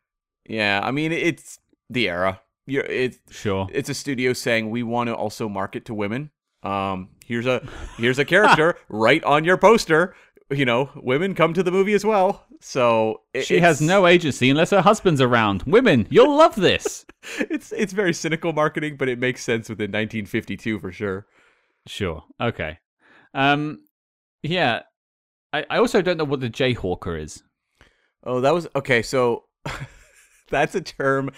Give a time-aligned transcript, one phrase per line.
[0.49, 1.59] Yeah, I mean, it's
[1.91, 2.41] the era.
[2.67, 3.67] You're, it's Sure.
[3.71, 6.31] it's a studio saying we want to also market to women.
[6.63, 7.63] Um, here's a
[7.97, 10.15] here's a character right on your poster.
[10.51, 12.47] You know, women come to the movie as well.
[12.61, 15.63] So it- She has no agency unless her husband's around.
[15.65, 17.05] Women, you'll love this.
[17.39, 21.27] It's it's very cynical marketing, but it makes sense within 1952 for sure.
[21.87, 22.25] Sure.
[22.41, 22.79] Okay.
[23.35, 23.81] Um
[24.43, 24.83] yeah.
[25.53, 27.43] I, I also don't know what the Jayhawker is.
[28.25, 29.03] Oh, that was okay.
[29.03, 29.45] So
[30.51, 31.31] that's a term.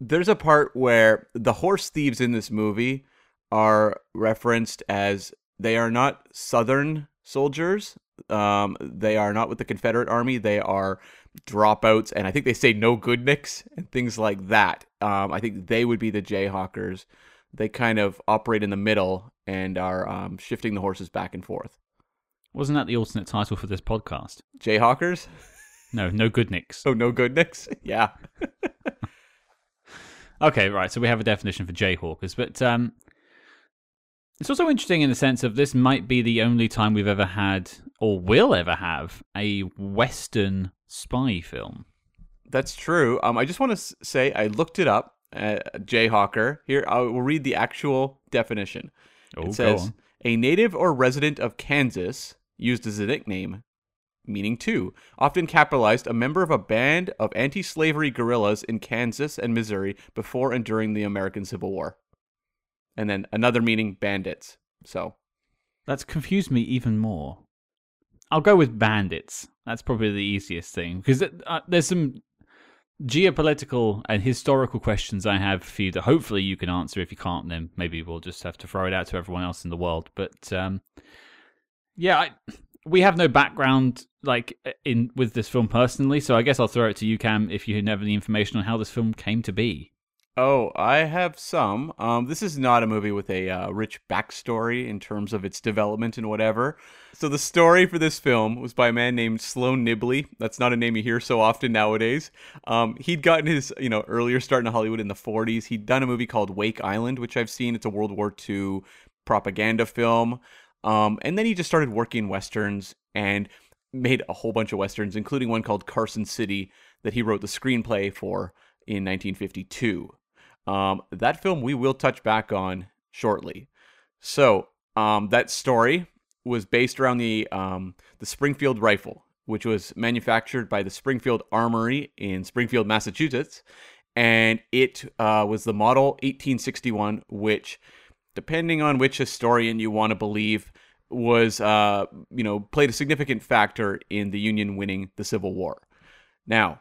[0.00, 3.04] There's a part where the horse thieves in this movie
[3.52, 7.96] are referenced as they are not Southern soldiers.
[8.30, 10.38] Um, they are not with the Confederate Army.
[10.38, 11.00] They are
[11.46, 14.84] dropouts, and I think they say no good nicks and things like that.
[15.00, 17.04] Um, I think they would be the Jayhawkers.
[17.52, 21.44] They kind of operate in the middle and are um, shifting the horses back and
[21.44, 21.78] forth.
[22.52, 24.40] Wasn't that the alternate title for this podcast?
[24.58, 25.26] Jayhawkers?
[25.92, 26.82] No, no good nicks.
[26.86, 27.68] Oh, no good nicks?
[27.82, 28.10] Yeah.
[30.40, 30.92] Okay, right.
[30.92, 32.92] So we have a definition for Jayhawkers, but um,
[34.40, 37.24] it's also interesting in the sense of this might be the only time we've ever
[37.24, 41.86] had or will ever have a Western spy film.
[42.50, 43.18] That's true.
[43.22, 45.14] Um, I just want to say I looked it up.
[45.34, 46.58] Uh, Jayhawker.
[46.66, 48.90] Here, I will read the actual definition.
[49.36, 49.92] Oh, it says
[50.24, 53.62] a native or resident of Kansas, used as a nickname,
[54.24, 59.52] meaning two, often capitalized, a member of a band of anti-slavery guerrillas in Kansas and
[59.52, 61.96] Missouri before and during the American Civil War.
[62.96, 64.56] And then another meaning, bandits.
[64.84, 65.14] So
[65.86, 67.38] That's confused me even more.
[68.30, 69.48] I'll go with bandits.
[69.66, 72.22] That's probably the easiest thing because uh, there's some
[73.04, 77.00] geopolitical and historical questions I have for you that hopefully you can answer.
[77.00, 79.64] If you can't, then maybe we'll just have to throw it out to everyone else
[79.64, 80.10] in the world.
[80.14, 80.80] But um,
[81.96, 82.30] yeah, I,
[82.84, 86.88] we have no background like in with this film personally, so I guess I'll throw
[86.88, 89.52] it to you, Cam, if you have any information on how this film came to
[89.52, 89.92] be.
[90.38, 91.94] Oh, I have some.
[91.98, 95.62] Um, this is not a movie with a uh, rich backstory in terms of its
[95.62, 96.76] development and whatever.
[97.14, 100.26] So the story for this film was by a man named Sloan Nibley.
[100.38, 102.30] That's not a name you hear so often nowadays.
[102.66, 105.64] Um, he'd gotten his, you know, earlier start in Hollywood in the 40s.
[105.64, 107.74] He'd done a movie called Wake Island, which I've seen.
[107.74, 108.80] It's a World War II
[109.24, 110.40] propaganda film.
[110.84, 113.48] Um, and then he just started working westerns and
[113.90, 116.70] made a whole bunch of westerns, including one called Carson City
[117.04, 118.52] that he wrote the screenplay for
[118.86, 120.10] in 1952.
[120.66, 123.68] Um, that film we will touch back on shortly.
[124.20, 126.06] So um, that story
[126.44, 132.12] was based around the um, the Springfield rifle, which was manufactured by the Springfield Armory
[132.16, 133.62] in Springfield, Massachusetts,
[134.14, 137.78] and it uh, was the model 1861, which,
[138.34, 140.72] depending on which historian you want to believe,
[141.10, 145.82] was uh, you know played a significant factor in the Union winning the Civil War.
[146.46, 146.80] Now,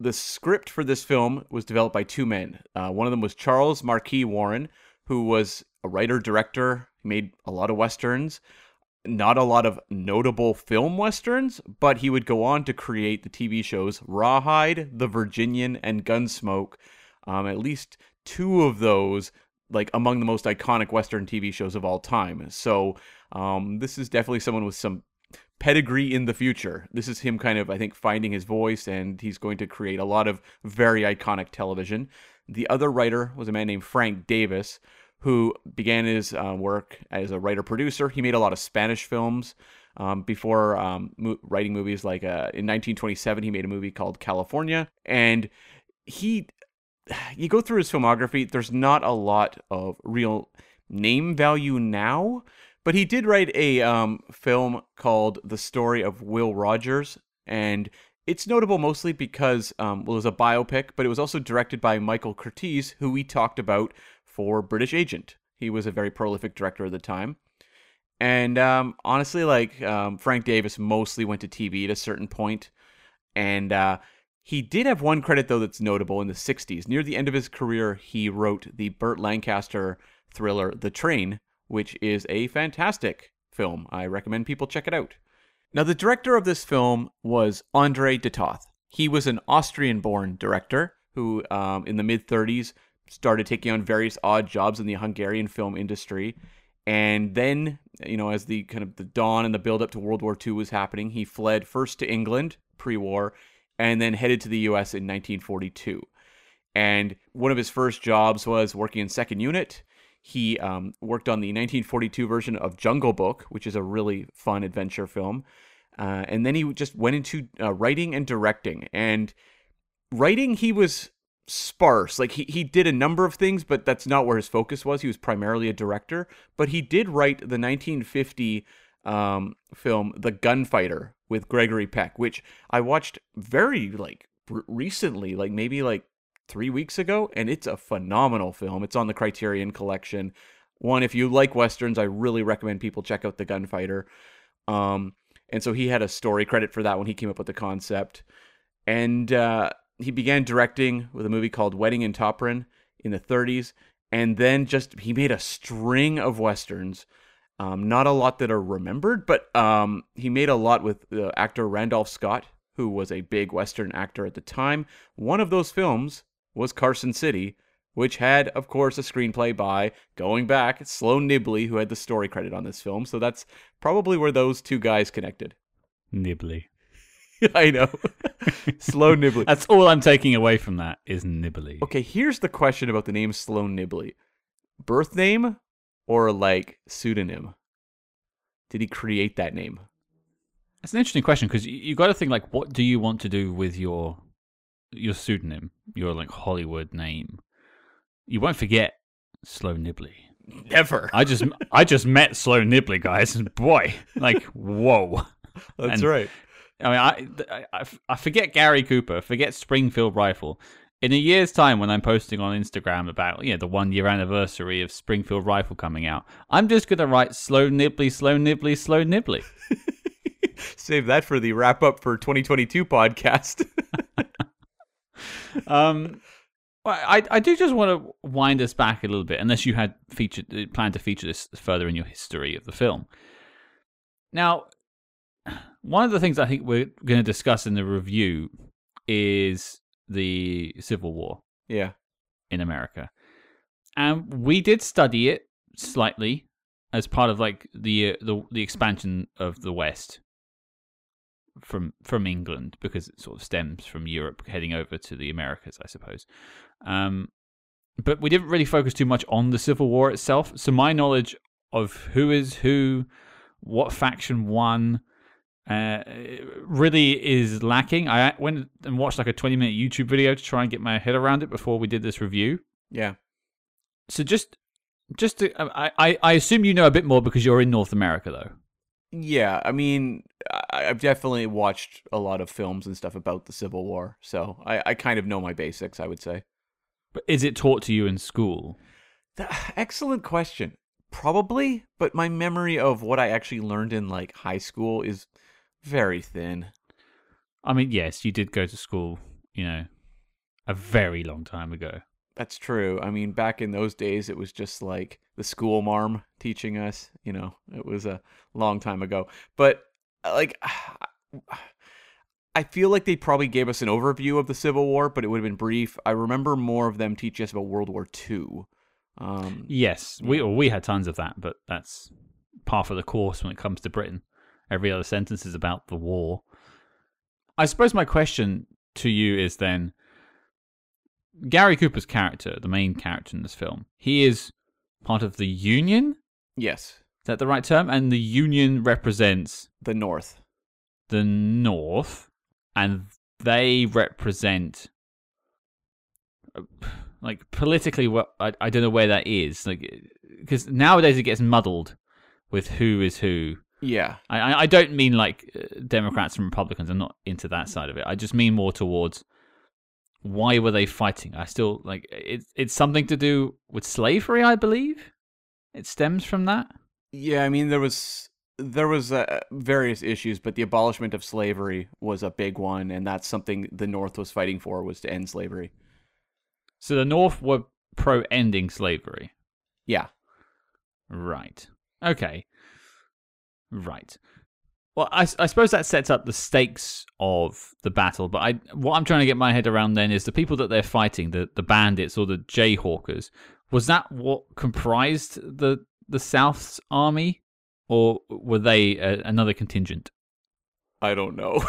[0.00, 2.60] the script for this film was developed by two men.
[2.74, 4.68] Uh, one of them was Charles Marquis Warren,
[5.06, 8.40] who was a writer director, made a lot of westerns,
[9.04, 13.28] not a lot of notable film westerns, but he would go on to create the
[13.28, 16.74] TV shows Rawhide, The Virginian, and Gunsmoke.
[17.26, 19.32] Um, at least two of those,
[19.70, 22.46] like among the most iconic western TV shows of all time.
[22.50, 22.96] So
[23.32, 25.02] um, this is definitely someone with some
[25.58, 26.88] pedigree in the future.
[26.92, 29.98] This is him kind of, I think, finding his voice, and he's going to create
[29.98, 32.08] a lot of very iconic television.
[32.48, 34.78] The other writer was a man named Frank Davis,
[35.20, 38.08] who began his uh, work as a writer producer.
[38.08, 39.54] He made a lot of Spanish films.
[39.96, 44.20] Um, before um, mo- writing movies like uh, in 1927, he made a movie called
[44.20, 45.50] California, and
[46.06, 46.46] he,
[47.36, 48.48] you go through his filmography.
[48.48, 50.50] There's not a lot of real
[50.88, 52.44] name value now,
[52.88, 57.90] but he did write a um, film called The Story of Will Rogers, and
[58.26, 61.82] it's notable mostly because um, well, it was a biopic, but it was also directed
[61.82, 63.92] by Michael Curtiz, who we talked about
[64.24, 65.36] for British Agent.
[65.60, 67.36] He was a very prolific director at the time.
[68.20, 72.70] And um, honestly, like um, Frank Davis mostly went to TV at a certain point.
[73.36, 73.98] and uh,
[74.42, 76.88] he did have one credit though that's notable in the '60s.
[76.88, 79.98] Near the end of his career, he wrote the Burt Lancaster
[80.32, 83.86] thriller *The Train*, which is a fantastic film.
[83.90, 85.14] I recommend people check it out.
[85.72, 88.66] Now, the director of this film was Andre de Toth.
[88.88, 92.72] He was an Austrian born director who, um, in the mid 30s,
[93.10, 96.36] started taking on various odd jobs in the Hungarian film industry.
[96.86, 99.98] And then, you know, as the kind of the dawn and the build up to
[99.98, 103.34] World War II was happening, he fled first to England pre war
[103.78, 106.02] and then headed to the US in 1942.
[106.74, 109.82] And one of his first jobs was working in second unit.
[110.28, 114.62] He um, worked on the 1942 version of Jungle Book, which is a really fun
[114.62, 115.42] adventure film.
[115.98, 118.88] Uh, and then he just went into uh, writing and directing.
[118.92, 119.32] And
[120.12, 121.08] writing, he was
[121.46, 122.18] sparse.
[122.18, 125.00] Like he, he did a number of things, but that's not where his focus was.
[125.00, 126.28] He was primarily a director.
[126.58, 128.66] But he did write the 1950
[129.06, 134.28] um, film The Gunfighter with Gregory Peck, which I watched very like
[134.66, 136.04] recently, like maybe like
[136.48, 138.82] three weeks ago, and it's a phenomenal film.
[138.82, 140.32] It's on the Criterion Collection.
[140.78, 144.06] One, if you like westerns, I really recommend people check out The Gunfighter.
[144.66, 145.14] Um,
[145.50, 147.52] and so he had a story credit for that when he came up with the
[147.52, 148.22] concept.
[148.86, 152.66] And uh, he began directing with a movie called Wedding in Topran
[153.00, 153.72] in the 30s.
[154.10, 157.06] And then just he made a string of westerns.
[157.58, 161.32] Um, not a lot that are remembered, but um, he made a lot with uh,
[161.36, 164.86] actor Randolph Scott, who was a big Western actor at the time.
[165.16, 166.22] One of those films
[166.58, 167.56] was Carson City,
[167.94, 172.28] which had, of course, a screenplay by, going back, Sloan Nibley, who had the story
[172.28, 173.06] credit on this film.
[173.06, 173.46] So that's
[173.80, 175.54] probably where those two guys connected.
[176.12, 176.64] Nibbly.
[177.54, 177.88] I know.
[178.78, 179.46] Sloan Nibley.
[179.46, 181.80] That's all I'm taking away from that is nibbly.
[181.82, 184.12] Okay, here's the question about the name Sloan Nibley
[184.84, 185.56] birth name
[186.06, 187.54] or like pseudonym?
[188.70, 189.80] Did he create that name?
[190.82, 193.20] That's an interesting question because you, you got to think like, what do you want
[193.22, 194.18] to do with your
[194.92, 197.38] your pseudonym, your like Hollywood name?
[198.26, 198.94] You won't forget
[199.44, 200.12] Slow Nibley.
[200.70, 201.10] Never.
[201.12, 201.42] I just
[201.72, 205.22] I just met Slow Nibley, guys, and boy, like whoa.
[205.78, 206.30] That's And- right.
[206.80, 210.60] I mean, I, I, I forget Gary Cooper, forget Springfield Rifle.
[211.02, 214.06] In a year's time, when I'm posting on Instagram about you know the one year
[214.06, 219.02] anniversary of Springfield Rifle coming out, I'm just gonna write slow nibbly, slow nibbly, slow
[219.04, 219.42] nibbly.
[220.76, 223.66] Save that for the wrap up for 2022 podcast.
[225.66, 226.20] um,
[226.84, 229.94] I I do just want to wind us back a little bit, unless you had
[230.10, 233.06] featured planned to feature this further in your history of the film.
[234.32, 234.64] Now,
[235.82, 238.50] one of the things I think we're going to discuss in the review
[239.06, 241.92] is the Civil War yeah.
[242.50, 243.10] in America,
[243.96, 245.42] and we did study it
[245.76, 246.46] slightly
[246.92, 250.20] as part of like the uh, the the expansion of the West
[251.62, 255.78] from from England because it sort of stems from Europe heading over to the Americas,
[255.82, 256.26] I suppose.
[256.86, 257.28] Um,
[258.02, 260.52] but we didn't really focus too much on the Civil War itself.
[260.56, 261.36] So my knowledge
[261.72, 263.06] of who is who,
[263.60, 265.00] what faction won,
[265.68, 266.02] uh,
[266.60, 268.08] really is lacking.
[268.08, 270.98] I went and watched like a twenty minute YouTube video to try and get my
[270.98, 272.60] head around it before we did this review.
[272.90, 273.14] Yeah.
[274.08, 274.56] So just
[275.16, 277.92] just to, I, I I assume you know a bit more because you're in North
[277.92, 278.52] America though.
[279.10, 279.62] Yeah.
[279.64, 283.84] I mean, I, I've definitely watched a lot of films and stuff about the Civil
[283.84, 284.16] War.
[284.20, 286.42] So I, I kind of know my basics, I would say.
[287.12, 288.78] But is it taught to you in school?
[289.36, 290.74] Th- Excellent question.
[291.10, 295.26] Probably, but my memory of what I actually learned in like high school is
[295.82, 296.66] very thin.
[297.64, 299.18] I mean, yes, you did go to school,
[299.54, 299.84] you know,
[300.66, 302.02] a very long time ago.
[302.38, 303.00] That's true.
[303.02, 307.10] I mean, back in those days, it was just like the school marm teaching us.
[307.24, 308.20] You know, it was a
[308.54, 309.26] long time ago.
[309.56, 309.82] But
[310.24, 310.56] like,
[312.54, 315.28] I feel like they probably gave us an overview of the Civil War, but it
[315.28, 315.98] would have been brief.
[316.06, 318.46] I remember more of them teaching us about World War II.
[319.18, 322.10] Um, Yes, we we had tons of that, but that's
[322.66, 324.22] par of the course when it comes to Britain.
[324.70, 326.42] Every other sentence is about the war.
[327.56, 329.92] I suppose my question to you is then
[331.48, 334.50] Gary Cooper's character, the main character in this film, he is
[335.04, 336.16] part of the Union.
[336.56, 337.88] yes, Is that the right term?
[337.90, 340.40] And the Union represents the North.
[341.08, 342.28] the North,
[342.74, 343.06] and
[343.42, 344.88] they represent
[346.56, 346.62] uh,
[347.20, 350.08] like politically what I, I don't know where that is like
[350.40, 351.96] because nowadays it gets muddled
[352.50, 356.88] with who is who Yeah, I, I- don't mean like uh, Democrats and Republicans.
[356.90, 358.04] I'm not into that side of it.
[358.06, 359.24] I just mean more towards
[360.28, 361.34] why were they fighting?
[361.34, 362.44] I still like it.
[362.54, 365.12] It's something to do with slavery, I believe.
[365.74, 366.66] It stems from that.
[367.12, 367.44] yeah.
[367.44, 372.22] I mean, there was there was uh, various issues, but the abolishment of slavery was
[372.22, 375.70] a big one, and that's something the North was fighting for was to end slavery.
[376.80, 377.64] So the North were
[377.96, 379.32] pro ending slavery.
[379.86, 380.08] Yeah,
[381.10, 381.66] Right.
[382.04, 382.46] Okay.
[383.70, 384.16] Right.
[384.98, 388.96] Well, I, I suppose that sets up the stakes of the battle, but I what
[388.96, 391.48] I'm trying to get my head around then is the people that they're fighting, the
[391.54, 393.30] the bandits or the Jayhawkers.
[393.70, 397.42] Was that what comprised the the South's army,
[397.86, 400.10] or were they a, another contingent?
[401.00, 401.62] I don't know.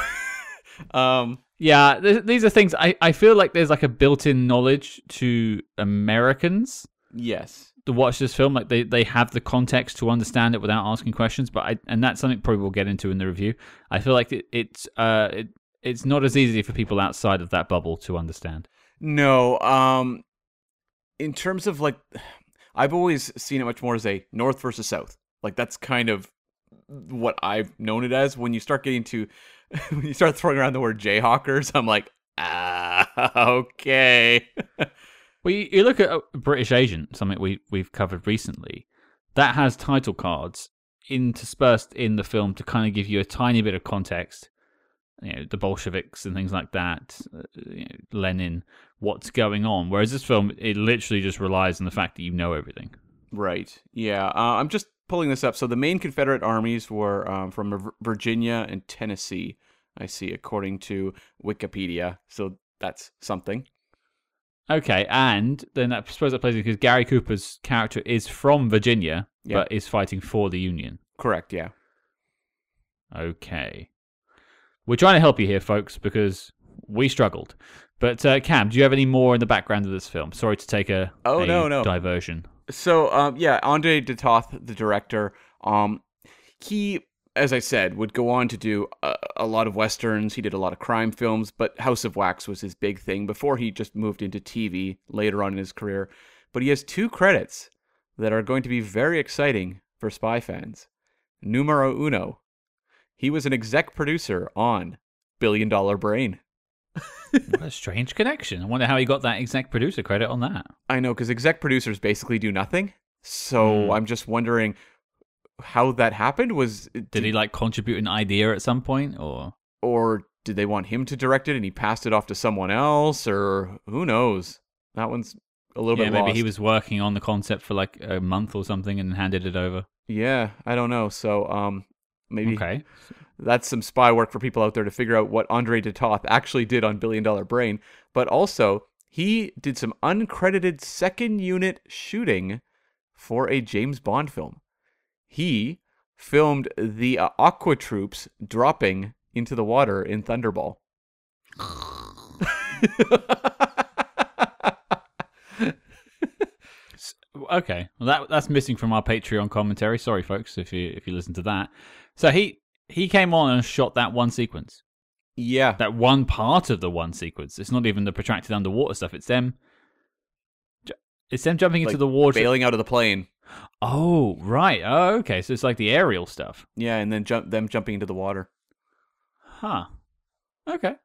[1.00, 5.04] um, Yeah, th- these are things I, I feel like there's like a built-in knowledge
[5.10, 8.54] to Americans yes, watch this film.
[8.54, 11.50] Like they, they have the context to understand it without asking questions.
[11.50, 13.54] But I and that's something probably we'll get into in the review.
[13.92, 15.48] I feel like it, it's uh it,
[15.82, 18.68] it's not as easy for people outside of that bubble to understand.
[19.00, 19.60] no.
[19.60, 20.24] Um,
[21.20, 21.98] in terms of like,
[22.76, 25.18] I've always seen it much more as a North versus South.
[25.44, 26.32] Like that's kind of
[26.88, 28.38] what I've known it as.
[28.38, 29.28] When you start getting to,
[29.90, 34.48] when you start throwing around the word Jayhawkers, I'm like, ah, okay.
[35.44, 38.88] Well, you, you look at a British Agent, something we we've covered recently.
[39.36, 40.70] That has title cards
[41.10, 44.50] interspersed in the film to kind of give you a tiny bit of context.
[45.22, 48.64] You know, the Bolsheviks and things like that, uh, you know, Lenin,
[49.00, 49.90] what's going on.
[49.90, 52.92] Whereas this film, it literally just relies on the fact that you know everything.
[53.32, 53.82] Right.
[53.92, 54.28] Yeah.
[54.28, 55.56] Uh, I'm just pulling this up.
[55.56, 59.58] So the main Confederate armies were um, from Virginia and Tennessee.
[59.98, 62.20] I see, according to Wikipedia.
[62.30, 63.66] So that's something.
[64.70, 69.58] Okay, and then I suppose that plays because Gary Cooper's character is from Virginia, Yeah.
[69.60, 71.00] but is fighting for the Union.
[71.18, 71.70] Correct, yeah.
[73.16, 73.90] Okay.
[74.86, 76.52] We're trying to help you here, folks, because
[76.88, 77.56] we struggled.
[78.00, 80.32] But uh, Cam, do you have any more in the background of this film?
[80.32, 81.84] Sorry to take a, Oh, a no, no.
[81.84, 82.46] diversion.
[82.70, 85.34] So, um, yeah, Andre de Toth, the director,
[85.64, 86.02] um,
[86.60, 87.02] he,
[87.36, 90.34] as I said, would go on to do a, a lot of westerns.
[90.34, 93.26] He did a lot of crime films, but House of Wax was his big thing
[93.26, 96.10] before he just moved into TV later on in his career.
[96.52, 97.70] But he has two credits
[98.18, 100.88] that are going to be very exciting for spy fans.
[101.42, 102.40] Numero uno,
[103.16, 104.98] he was an exec producer on
[105.40, 106.40] Billion Dollar Brain.
[107.32, 108.62] what a strange connection.
[108.62, 110.66] I wonder how he got that exec producer credit on that.
[110.90, 112.94] I know because exec producers basically do nothing.
[113.22, 113.92] So Hmm.
[113.92, 114.76] I'm just wondering
[115.62, 116.54] how that happened.
[116.54, 120.88] Was Did he like contribute an idea at some point, or or did they want
[120.88, 124.60] him to direct it and he passed it off to someone else, or who knows?
[124.96, 125.36] That one's
[125.76, 126.38] a little bit yeah, bit maybe lost.
[126.38, 129.56] he was working on the concept for like a month or something and handed it
[129.56, 129.86] over.
[130.08, 131.10] Yeah, I don't know.
[131.10, 131.86] So um,
[132.30, 132.84] maybe Okay,
[133.38, 136.26] that's some spy work for people out there to figure out what Andre de Toth
[136.28, 137.80] actually did on Billion Dollar Brain.
[138.14, 142.62] But also, he did some uncredited second unit shooting
[143.16, 144.62] for a James Bond film.
[145.30, 145.80] He
[146.18, 150.76] filmed the uh, Aqua Troops dropping into the water in Thunderball.
[157.52, 157.90] okay.
[158.00, 160.00] Well, that that's missing from our Patreon commentary.
[160.00, 161.70] Sorry, folks, if you if you listen to that.
[162.16, 164.84] So he he came on and shot that one sequence.
[165.36, 167.60] yeah, that one part of the one sequence.
[167.60, 169.14] It's not even the protracted underwater stuff.
[169.14, 169.56] It's them.
[171.32, 172.40] It's them jumping into Like the water.
[172.40, 173.28] bailing out of the plane.
[173.82, 174.82] Oh, right.
[174.84, 175.42] Oh, okay.
[175.42, 176.66] So it's like the aerial stuff.
[176.76, 178.50] Yeah, and then jump them jumping into the water.
[179.42, 179.86] Huh.
[180.70, 180.96] Okay.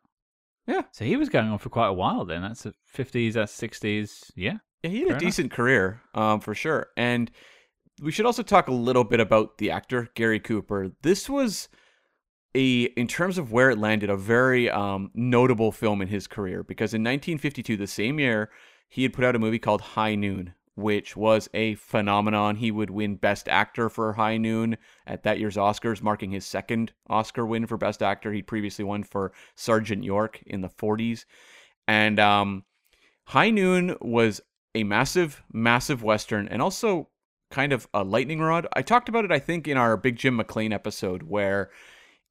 [0.67, 0.83] Yeah.
[0.93, 2.43] So he was going on for quite a while then.
[2.43, 4.31] That's the 50s, that's 60s.
[4.35, 4.59] Yeah.
[4.83, 5.21] Yeah, he had Fair a enough.
[5.23, 6.89] decent career, um, for sure.
[6.97, 7.31] And
[8.03, 10.91] we should also talk a little bit about the actor Gary Cooper.
[11.03, 11.69] This was
[12.55, 16.63] a, in terms of where it landed, a very um, notable film in his career
[16.63, 18.51] because in 1952, the same year,
[18.89, 22.57] he had put out a movie called High Noon, which was a phenomenon.
[22.57, 26.93] He would win Best Actor for High Noon at that year's Oscars, marking his second
[27.09, 28.33] Oscar win for Best Actor.
[28.33, 31.25] He'd previously won for Sergeant York in the 40s.
[31.87, 32.65] And um,
[33.27, 34.41] High Noon was
[34.75, 37.09] a massive, massive Western and also
[37.51, 38.67] kind of a lightning rod.
[38.73, 41.71] I talked about it, I think, in our Big Jim McLean episode, where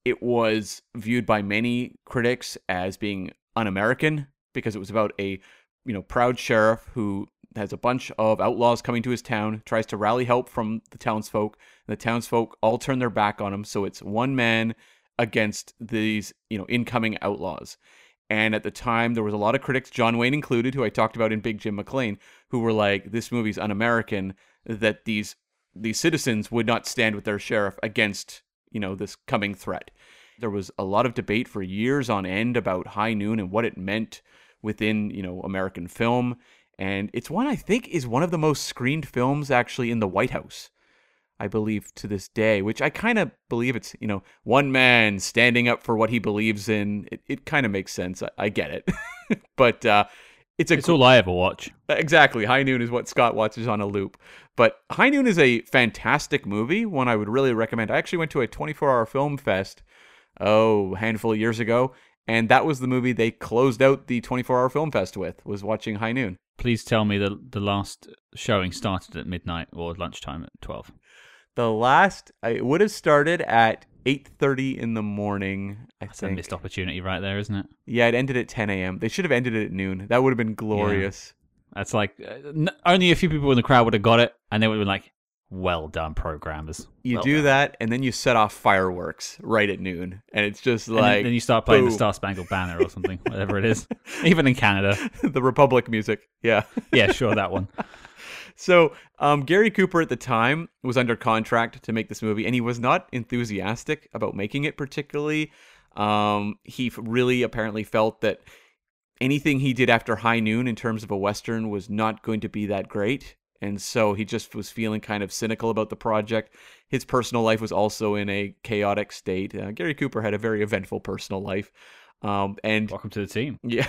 [0.03, 5.39] it was viewed by many critics as being un-American because it was about a
[5.85, 9.85] you know proud sheriff who has a bunch of outlaws coming to his town, tries
[9.87, 13.63] to rally help from the townsfolk, and the townsfolk all turn their back on him.
[13.63, 14.75] So it's one man
[15.19, 17.77] against these you know incoming outlaws.
[18.29, 20.89] And at the time, there was a lot of critics, John Wayne included, who I
[20.89, 22.17] talked about in Big Jim McLean,
[22.49, 24.33] who were like, "This movie's un-American.
[24.65, 25.35] That these
[25.75, 29.91] these citizens would not stand with their sheriff against you know this coming threat."
[30.39, 33.65] There was a lot of debate for years on end about High Noon and what
[33.65, 34.21] it meant
[34.61, 36.37] within you know American film,
[36.83, 40.07] and it's one I think is one of the most screened films actually in the
[40.07, 40.69] White House.
[41.39, 45.19] I believe to this day, which I kind of believe it's, you know, one man
[45.19, 47.07] standing up for what he believes in.
[47.09, 48.21] It, it kind of makes sense.
[48.21, 48.91] I, I get it.
[49.55, 50.03] but uh,
[50.57, 51.71] it's a It's all I ever watch.
[51.87, 52.43] Exactly.
[52.43, 54.17] High Noon is what Scott watches on a loop.
[54.57, 57.91] But High Noon is a fantastic movie, one I would really recommend.
[57.91, 59.83] I actually went to a 24 hour film fest,
[60.41, 61.93] oh, a handful of years ago,
[62.27, 65.63] and that was the movie they closed out the 24 hour film fest with, was
[65.63, 66.37] watching High Noon.
[66.57, 70.91] Please tell me that the last showing started at midnight or lunchtime at 12.
[71.55, 76.51] The last, it would have started at 8.30 in the morning, I That's a missed
[76.53, 77.65] opportunity right there, isn't it?
[77.85, 78.99] Yeah, it ended at 10 a.m.
[78.99, 80.07] They should have ended it at noon.
[80.09, 81.33] That would have been glorious.
[81.73, 84.33] That's like uh, n- only a few people in the crowd would have got it,
[84.51, 85.11] and they would have been like,
[85.53, 89.69] "Well done, programmers." You Well do done." that, and then you set off fireworks right
[89.69, 91.89] at noon, and it's just And then- like then, you start playing boom.
[91.91, 93.87] the Star Spangled Banner or something, whatever it is.
[94.23, 96.21] Even in Canada, the Republic music.
[96.41, 96.63] Yeah.
[96.93, 97.67] yeah, sure, that one.
[98.55, 102.53] So um, Gary Cooper at the time was under contract to make this movie, and
[102.53, 105.51] he was not enthusiastic about making it particularly.
[105.95, 108.41] Um, he really apparently felt that
[109.21, 112.49] anything he did after High Noon in terms of a western was not going to
[112.49, 116.53] be that great, and so he just was feeling kind of cynical about the project.
[116.89, 119.55] His personal life was also in a chaotic state.
[119.55, 121.71] Uh, Gary Cooper had a very eventful personal life,
[122.21, 123.59] um, and Welcome to the team.
[123.63, 123.87] yeah,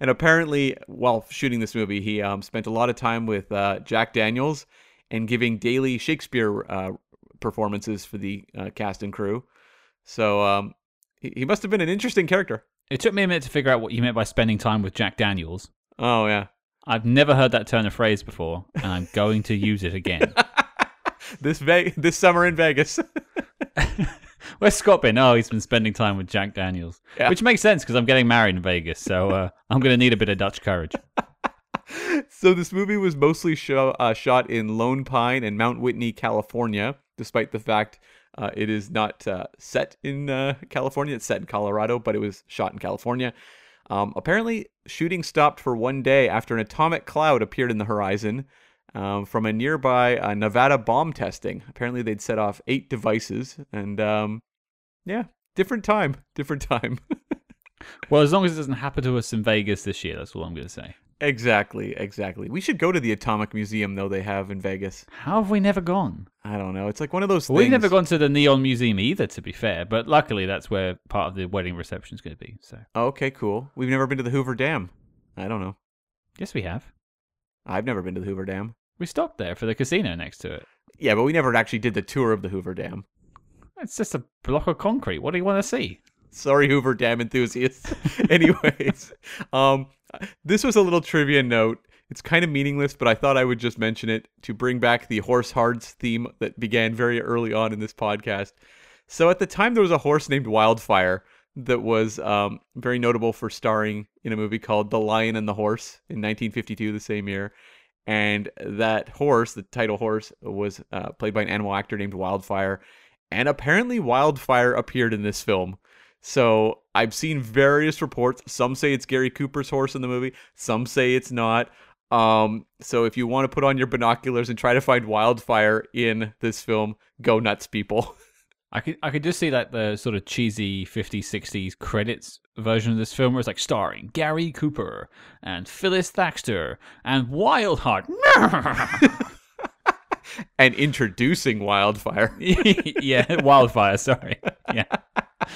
[0.00, 3.80] and apparently, while shooting this movie, he um, spent a lot of time with uh,
[3.80, 4.66] Jack Daniels
[5.10, 6.92] and giving daily Shakespeare uh,
[7.40, 9.44] performances for the uh, cast and crew.
[10.04, 10.74] So um,
[11.20, 12.64] He, he must have been an interesting character.
[12.90, 14.94] It took me a minute to figure out what you meant by spending time with
[14.94, 15.70] Jack Daniels.
[15.98, 16.46] Oh yeah.
[16.86, 20.32] I've never heard that turn of phrase before, and I'm going to use it again.
[21.40, 22.98] this Ve- this summer in Vegas.
[24.58, 25.16] Where's Scott been?
[25.18, 27.28] Oh, he's been spending time with Jack Daniels, Yeah.
[27.28, 30.12] which makes sense because I'm getting married in Vegas, so uh, I'm going to need
[30.12, 30.92] a bit of Dutch courage.
[32.28, 36.96] so this movie was mostly sho- uh, shot in Lone Pine and Mount Whitney, California,
[37.16, 37.98] despite the fact
[38.38, 41.14] uh, it is not uh, set in uh, California.
[41.14, 43.32] It's set in Colorado, but it was shot in California.
[43.90, 48.46] Um, apparently, shooting stopped for one day after an atomic cloud appeared in the horizon
[48.94, 51.62] um, from a nearby uh, Nevada bomb testing.
[51.68, 54.40] Apparently, they'd set off eight devices, and um,
[55.04, 55.24] yeah,
[55.56, 56.98] different time, different time.
[58.10, 60.44] Well, as long as it doesn't happen to us in Vegas this year, that's all
[60.44, 60.94] I'm going to say.
[61.22, 62.48] Exactly, exactly.
[62.50, 65.06] We should go to the Atomic Museum, though they have in Vegas.
[65.10, 66.28] How have we never gone?
[66.44, 66.88] I don't know.
[66.88, 67.56] It's like one of those things.
[67.56, 70.98] We've never gone to the Neon Museum either, to be fair, but luckily that's where
[71.08, 72.56] part of the wedding reception is going to be.
[72.60, 73.70] So, Oh, okay, cool.
[73.76, 74.90] We've never been to the Hoover Dam.
[75.36, 75.76] I don't know.
[76.38, 76.84] yes, we have.
[77.64, 78.74] I've never been to the Hoover Dam.
[78.98, 80.66] We stopped there for the casino next to it.
[80.98, 83.04] Yeah, but we never actually did the tour of the Hoover Dam.
[83.80, 85.18] It's just a block of concrete.
[85.20, 86.00] What do you want to see?
[86.30, 87.94] Sorry, Hoover Dam enthusiasts.
[88.30, 89.12] Anyways,
[89.52, 89.86] um,
[90.44, 91.78] this was a little trivia note.
[92.10, 95.08] It's kind of meaningless, but I thought I would just mention it to bring back
[95.08, 98.52] the horse hards theme that began very early on in this podcast.
[99.06, 101.24] So at the time, there was a horse named Wildfire
[101.56, 105.54] that was um, very notable for starring in a movie called The Lion and the
[105.54, 107.52] Horse in 1952, the same year.
[108.06, 112.80] And that horse, the title horse, was uh, played by an animal actor named Wildfire.
[113.30, 115.78] And apparently, Wildfire appeared in this film.
[116.20, 118.42] So I've seen various reports.
[118.46, 120.34] Some say it's Gary Cooper's horse in the movie.
[120.56, 121.70] Some say it's not.
[122.10, 125.84] Um, so if you want to put on your binoculars and try to find Wildfire
[125.94, 128.16] in this film, go nuts, people.
[128.74, 132.92] I could I could just see like the sort of cheesy 50s 60s credits version
[132.92, 135.10] of this film where it's like starring Gary Cooper
[135.42, 138.08] and Phyllis Thaxter and Wildheart.
[140.58, 142.34] and introducing Wildfire.
[142.38, 144.40] yeah, Wildfire, sorry.
[144.72, 144.84] Yeah.
[145.42, 145.48] I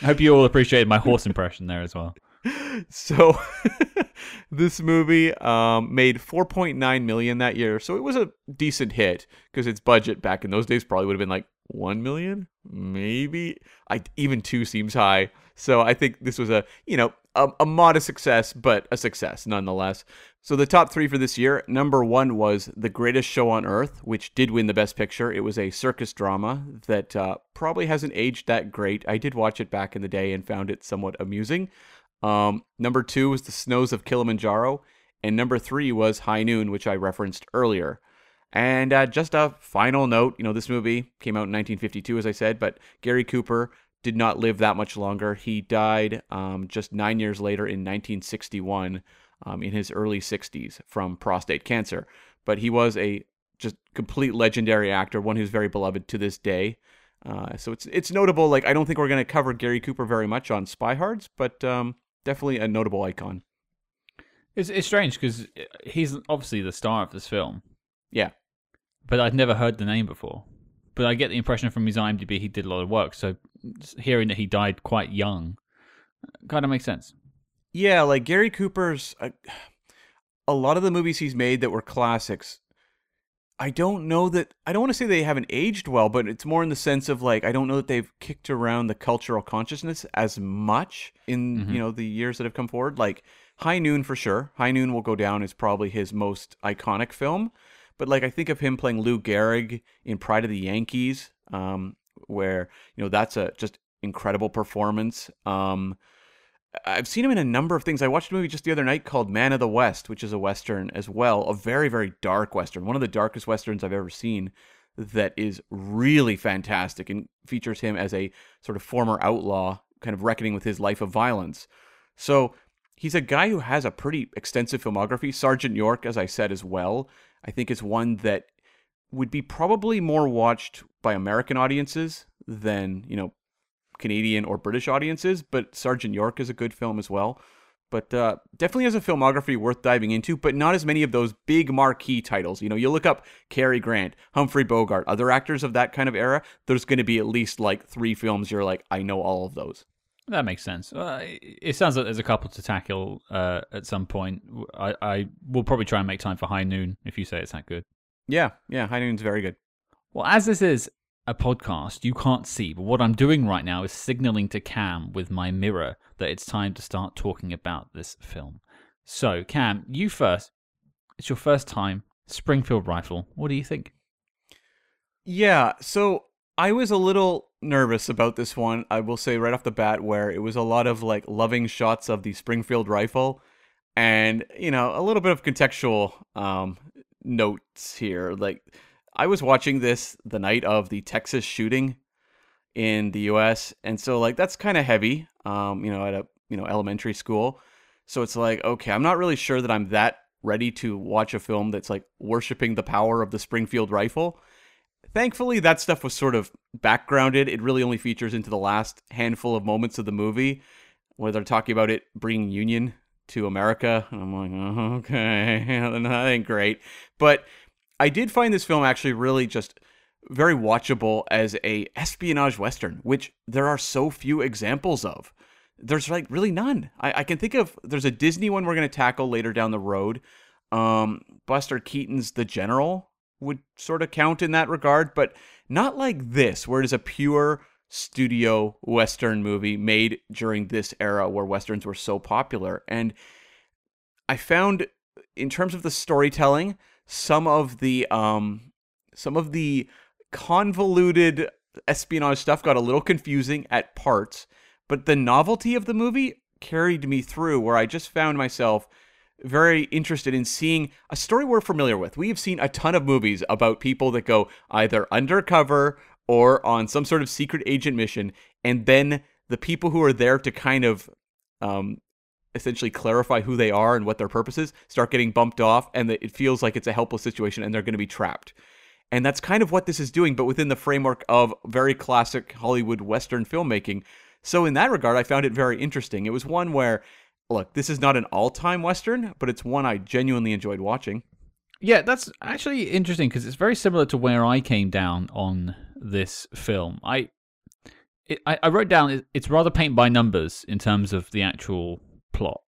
[0.06, 2.14] hope you all appreciated my horse impression there as well.
[2.88, 3.38] So
[4.50, 7.78] this movie um, made 4.9 million that year.
[7.80, 11.14] So it was a decent hit because its budget back in those days probably would
[11.14, 13.58] have been like 1 million, maybe.
[13.90, 15.30] I even 2 seems high.
[15.54, 19.46] So I think this was a, you know, a, a modest success, but a success
[19.46, 20.04] nonetheless.
[20.40, 24.00] So the top 3 for this year, number 1 was The Greatest Show on Earth,
[24.02, 25.32] which did win the best picture.
[25.32, 29.04] It was a circus drama that uh, probably hasn't aged that great.
[29.06, 31.70] I did watch it back in the day and found it somewhat amusing.
[32.22, 34.82] Um, number two was The Snows of Kilimanjaro.
[35.22, 38.00] And number three was High Noon, which I referenced earlier.
[38.52, 42.26] And uh, just a final note you know, this movie came out in 1952, as
[42.26, 43.70] I said, but Gary Cooper
[44.02, 45.34] did not live that much longer.
[45.34, 49.02] He died um, just nine years later in 1961,
[49.46, 52.06] um, in his early 60s, from prostate cancer.
[52.44, 53.24] But he was a
[53.58, 56.76] just complete legendary actor, one who's very beloved to this day.
[57.24, 58.48] Uh, so it's it's notable.
[58.48, 61.30] Like I don't think we're going to cover Gary Cooper very much on Spy Hards,
[61.36, 63.42] but um, definitely a notable icon.
[64.54, 65.46] It's, it's strange because
[65.86, 67.62] he's obviously the star of this film,
[68.10, 68.30] Yeah,
[69.06, 70.44] but I'd never heard the name before.
[70.94, 73.14] But I get the impression from his IMDb he did a lot of work.
[73.14, 73.36] So
[73.98, 75.56] hearing that he died quite young
[76.48, 77.14] kind of makes sense.
[77.72, 78.02] yeah.
[78.02, 79.30] Like Gary Cooper's, uh,
[80.46, 82.58] a lot of the movies he's made that were classics.
[83.58, 86.44] I don't know that I don't want to say they haven't aged well, but it's
[86.44, 89.40] more in the sense of like I don't know that they've kicked around the cultural
[89.42, 91.72] consciousness as much in Mhm.
[91.72, 92.98] you know the years that have come forward.
[92.98, 93.22] Like
[93.58, 94.50] High Noon for sure.
[94.56, 97.52] High Noon will go down as probably his most iconic film.
[98.02, 101.94] But like I think of him playing Lou Gehrig in Pride of the Yankees, um,
[102.26, 105.30] where you know that's a just incredible performance.
[105.46, 105.96] Um,
[106.84, 108.02] I've seen him in a number of things.
[108.02, 110.32] I watched a movie just the other night called Man of the West, which is
[110.32, 113.92] a western as well, a very very dark western, one of the darkest westerns I've
[113.92, 114.50] ever seen.
[114.98, 120.24] That is really fantastic and features him as a sort of former outlaw, kind of
[120.24, 121.68] reckoning with his life of violence.
[122.16, 122.56] So
[122.96, 125.32] he's a guy who has a pretty extensive filmography.
[125.32, 127.08] Sergeant York, as I said as well,
[127.44, 128.44] I think is one that
[129.10, 133.32] would be probably more watched by American audiences than, you know,
[133.98, 137.40] Canadian or British audiences, but Sergeant York is a good film as well.
[137.90, 141.34] But uh, definitely has a filmography worth diving into, but not as many of those
[141.46, 142.62] big marquee titles.
[142.62, 146.14] You know, you look up Cary Grant, Humphrey Bogart, other actors of that kind of
[146.14, 149.44] era, there's going to be at least like three films you're like, I know all
[149.44, 149.84] of those.
[150.32, 150.94] That makes sense.
[150.94, 154.42] Uh, it sounds like there's a couple to tackle uh, at some point.
[154.72, 157.52] I, I will probably try and make time for High Noon if you say it's
[157.52, 157.84] that good.
[158.28, 159.56] Yeah, yeah, High Noon's very good.
[160.14, 160.90] Well, as this is
[161.26, 165.12] a podcast, you can't see, but what I'm doing right now is signaling to Cam
[165.12, 168.60] with my mirror that it's time to start talking about this film.
[169.04, 170.50] So, Cam, you first.
[171.18, 172.04] It's your first time.
[172.26, 173.28] Springfield Rifle.
[173.34, 173.92] What do you think?
[175.26, 176.24] Yeah, so
[176.62, 178.84] I was a little nervous about this one.
[178.88, 181.66] I will say right off the bat, where it was a lot of like loving
[181.66, 183.42] shots of the Springfield rifle,
[183.96, 186.78] and you know a little bit of contextual um,
[187.24, 188.34] notes here.
[188.34, 188.62] Like
[189.16, 191.96] I was watching this the night of the Texas shooting
[192.76, 195.26] in the U.S., and so like that's kind of heavy.
[195.44, 197.58] Um, you know, at a you know elementary school,
[198.06, 201.40] so it's like okay, I'm not really sure that I'm that ready to watch a
[201.40, 204.38] film that's like worshiping the power of the Springfield rifle
[205.14, 207.48] thankfully that stuff was sort of backgrounded.
[207.48, 210.62] It really only features into the last handful of moments of the movie
[211.16, 212.94] where they're talking about it bringing union
[213.28, 214.06] to america.
[214.10, 215.64] And i'm like oh, okay
[216.02, 216.80] that ain't great.
[217.18, 217.44] But
[218.00, 219.78] i did find this film actually really just
[220.30, 225.32] very watchable as a espionage western which there are so few examples of.
[225.78, 226.90] There's like really none.
[227.00, 229.70] I, I can think of there's a disney one we're going to tackle later down
[229.72, 230.20] the road.
[230.70, 233.11] Um, buster keaton's the general
[233.42, 235.34] would sort of count in that regard, but
[235.68, 241.28] not like this, where it is a pure studio Western movie made during this era
[241.28, 242.82] where Westerns were so popular.
[242.88, 243.12] And
[244.28, 244.86] I found,
[245.36, 248.72] in terms of the storytelling, some of the um,
[249.14, 249.88] some of the
[250.30, 251.48] convoluted
[251.86, 254.46] espionage stuff got a little confusing at parts,
[254.88, 258.88] but the novelty of the movie carried me through where I just found myself
[259.44, 262.16] very interested in seeing a story we're familiar with.
[262.16, 266.88] We have seen a ton of movies about people that go either undercover or on
[266.88, 268.32] some sort of secret agent mission,
[268.64, 271.10] and then the people who are there to kind of
[271.60, 271.98] um,
[272.54, 276.10] essentially clarify who they are and what their purpose is start getting bumped off, and
[276.10, 278.52] it feels like it's a helpless situation and they're going to be trapped.
[279.10, 282.52] And that's kind of what this is doing, but within the framework of very classic
[282.52, 284.04] Hollywood Western filmmaking.
[284.42, 286.24] So, in that regard, I found it very interesting.
[286.24, 287.02] It was one where
[287.52, 291.22] look, this is not an all-time western, but it's one I genuinely enjoyed watching.
[291.80, 296.46] Yeah, that's actually interesting because it's very similar to where I came down on this
[296.54, 297.00] film.
[297.02, 297.28] I
[298.26, 302.00] it, I, I, wrote down it's rather paint by numbers in terms of the actual
[302.32, 302.60] plot.